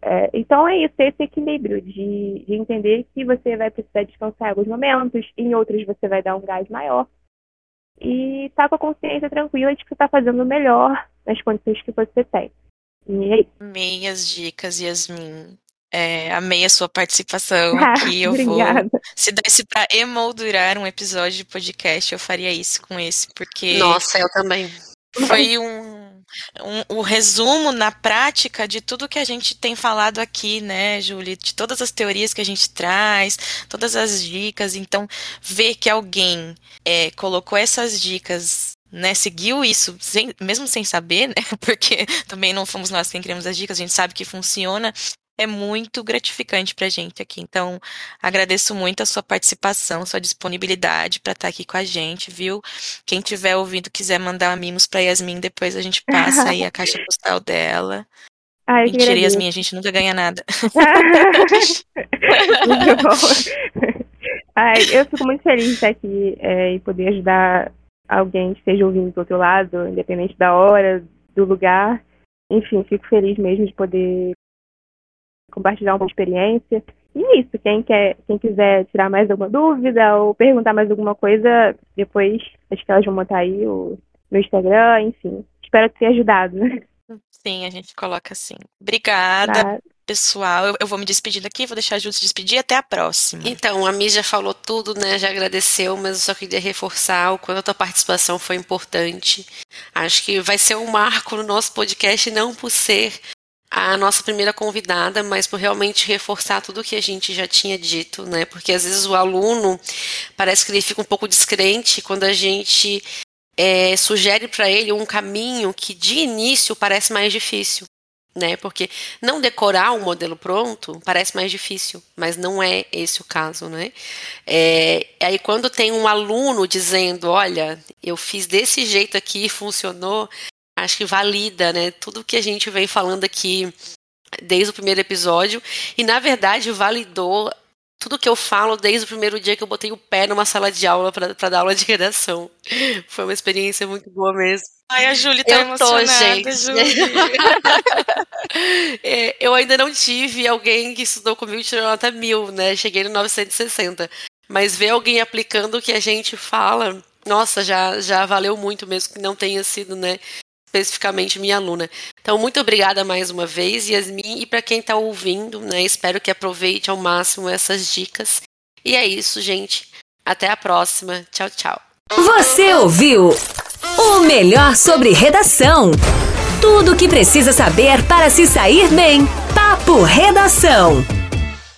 [0.00, 4.50] É, então é isso, esse equilíbrio de, de entender que você vai precisar descansar em
[4.50, 7.06] alguns momentos, em outros você vai dar um gás maior
[8.00, 11.82] e tá com a consciência tranquila de que você tá fazendo o melhor nas condições
[11.82, 12.50] que você tem.
[13.06, 13.50] E é isso.
[13.60, 15.58] Meias dicas, Yasmin.
[15.90, 18.22] É, amei a sua participação aqui.
[18.22, 18.58] Eu vou.
[19.14, 23.78] Se desse para emoldurar um episódio de podcast, eu faria isso com esse, porque.
[23.78, 24.70] Nossa, eu também.
[25.26, 26.22] Foi um,
[26.62, 31.36] um, um resumo na prática de tudo que a gente tem falado aqui, né, Julie?
[31.36, 34.76] De todas as teorias que a gente traz, todas as dicas.
[34.76, 35.08] Então,
[35.40, 36.54] ver que alguém
[36.84, 42.66] é, colocou essas dicas né, seguiu isso, sem, mesmo sem saber, né, porque também não
[42.66, 44.92] fomos nós quem criamos as dicas, a gente sabe que funciona,
[45.38, 47.40] é muito gratificante para a gente aqui.
[47.40, 47.78] Então,
[48.20, 52.60] agradeço muito a sua participação, sua disponibilidade para estar tá aqui com a gente, viu?
[53.06, 56.98] Quem tiver ouvindo quiser mandar mimos para Yasmin, depois a gente passa aí a caixa
[57.06, 58.04] postal dela.
[58.66, 60.44] Ai, Mentira, Yasmin, a gente nunca ganha nada.
[62.66, 63.94] muito bom.
[64.54, 67.72] Ai, eu fico muito feliz de estar aqui é, e poder ajudar
[68.08, 71.04] alguém que esteja ouvindo do outro lado, independente da hora,
[71.34, 72.02] do lugar.
[72.50, 74.32] Enfim, fico feliz mesmo de poder
[75.52, 76.82] compartilhar uma experiência.
[77.14, 81.14] E é isso, quem, quer, quem quiser tirar mais alguma dúvida ou perguntar mais alguma
[81.14, 82.40] coisa, depois
[82.70, 83.98] acho que elas vão botar aí o
[84.30, 85.44] meu Instagram, enfim.
[85.62, 86.56] Espero ter ajudado.
[87.30, 88.56] Sim, a gente coloca assim.
[88.80, 89.52] Obrigada.
[89.52, 89.78] Tá
[90.08, 90.66] pessoal.
[90.68, 93.42] Eu, eu, vou me despedir daqui, vou deixar a Ju se despedir até a próxima.
[93.46, 95.18] Então, a Mi já falou tudo, né?
[95.18, 99.46] Já agradeceu, mas eu só queria reforçar o quanto a tua participação foi importante.
[99.94, 103.20] Acho que vai ser um marco no nosso podcast, não por ser
[103.70, 108.24] a nossa primeira convidada, mas por realmente reforçar tudo que a gente já tinha dito,
[108.24, 108.46] né?
[108.46, 109.78] Porque às vezes o aluno
[110.34, 113.04] parece que ele fica um pouco descrente quando a gente
[113.58, 117.86] é, sugere para ele um caminho que de início parece mais difícil
[118.34, 118.56] né?
[118.56, 118.88] Porque
[119.20, 123.92] não decorar um modelo pronto parece mais difícil, mas não é esse o caso, né?
[124.46, 130.28] É, aí quando tem um aluno dizendo, olha, eu fiz desse jeito aqui funcionou,
[130.78, 131.90] acho que valida, né?
[131.90, 133.72] Tudo que a gente vem falando aqui
[134.42, 135.62] desde o primeiro episódio
[135.96, 137.50] e na verdade validou
[137.98, 140.70] tudo que eu falo desde o primeiro dia que eu botei o pé numa sala
[140.70, 142.50] de aula para dar aula de redação.
[143.08, 144.78] Foi uma experiência muito boa mesmo.
[144.90, 147.00] Ai, a Júlia tá eu emocionada, tô, gente.
[149.04, 152.74] é, eu ainda não tive alguém que estudou comigo e tirou nota mil, né?
[152.74, 154.08] Cheguei no 960.
[154.48, 159.12] Mas ver alguém aplicando o que a gente fala, nossa, já, já valeu muito mesmo
[159.12, 160.18] que não tenha sido, né?
[160.68, 161.90] Especificamente minha aluna.
[162.20, 166.30] Então, muito obrigada mais uma vez, Yasmin, e para quem está ouvindo, né, espero que
[166.30, 168.42] aproveite ao máximo essas dicas.
[168.84, 169.88] E é isso, gente.
[170.24, 171.26] Até a próxima.
[171.32, 171.80] Tchau, tchau.
[172.14, 173.34] Você ouviu
[173.98, 175.90] o melhor sobre redação.
[176.60, 179.26] Tudo o que precisa saber para se sair bem.
[179.54, 181.17] Papo Redação.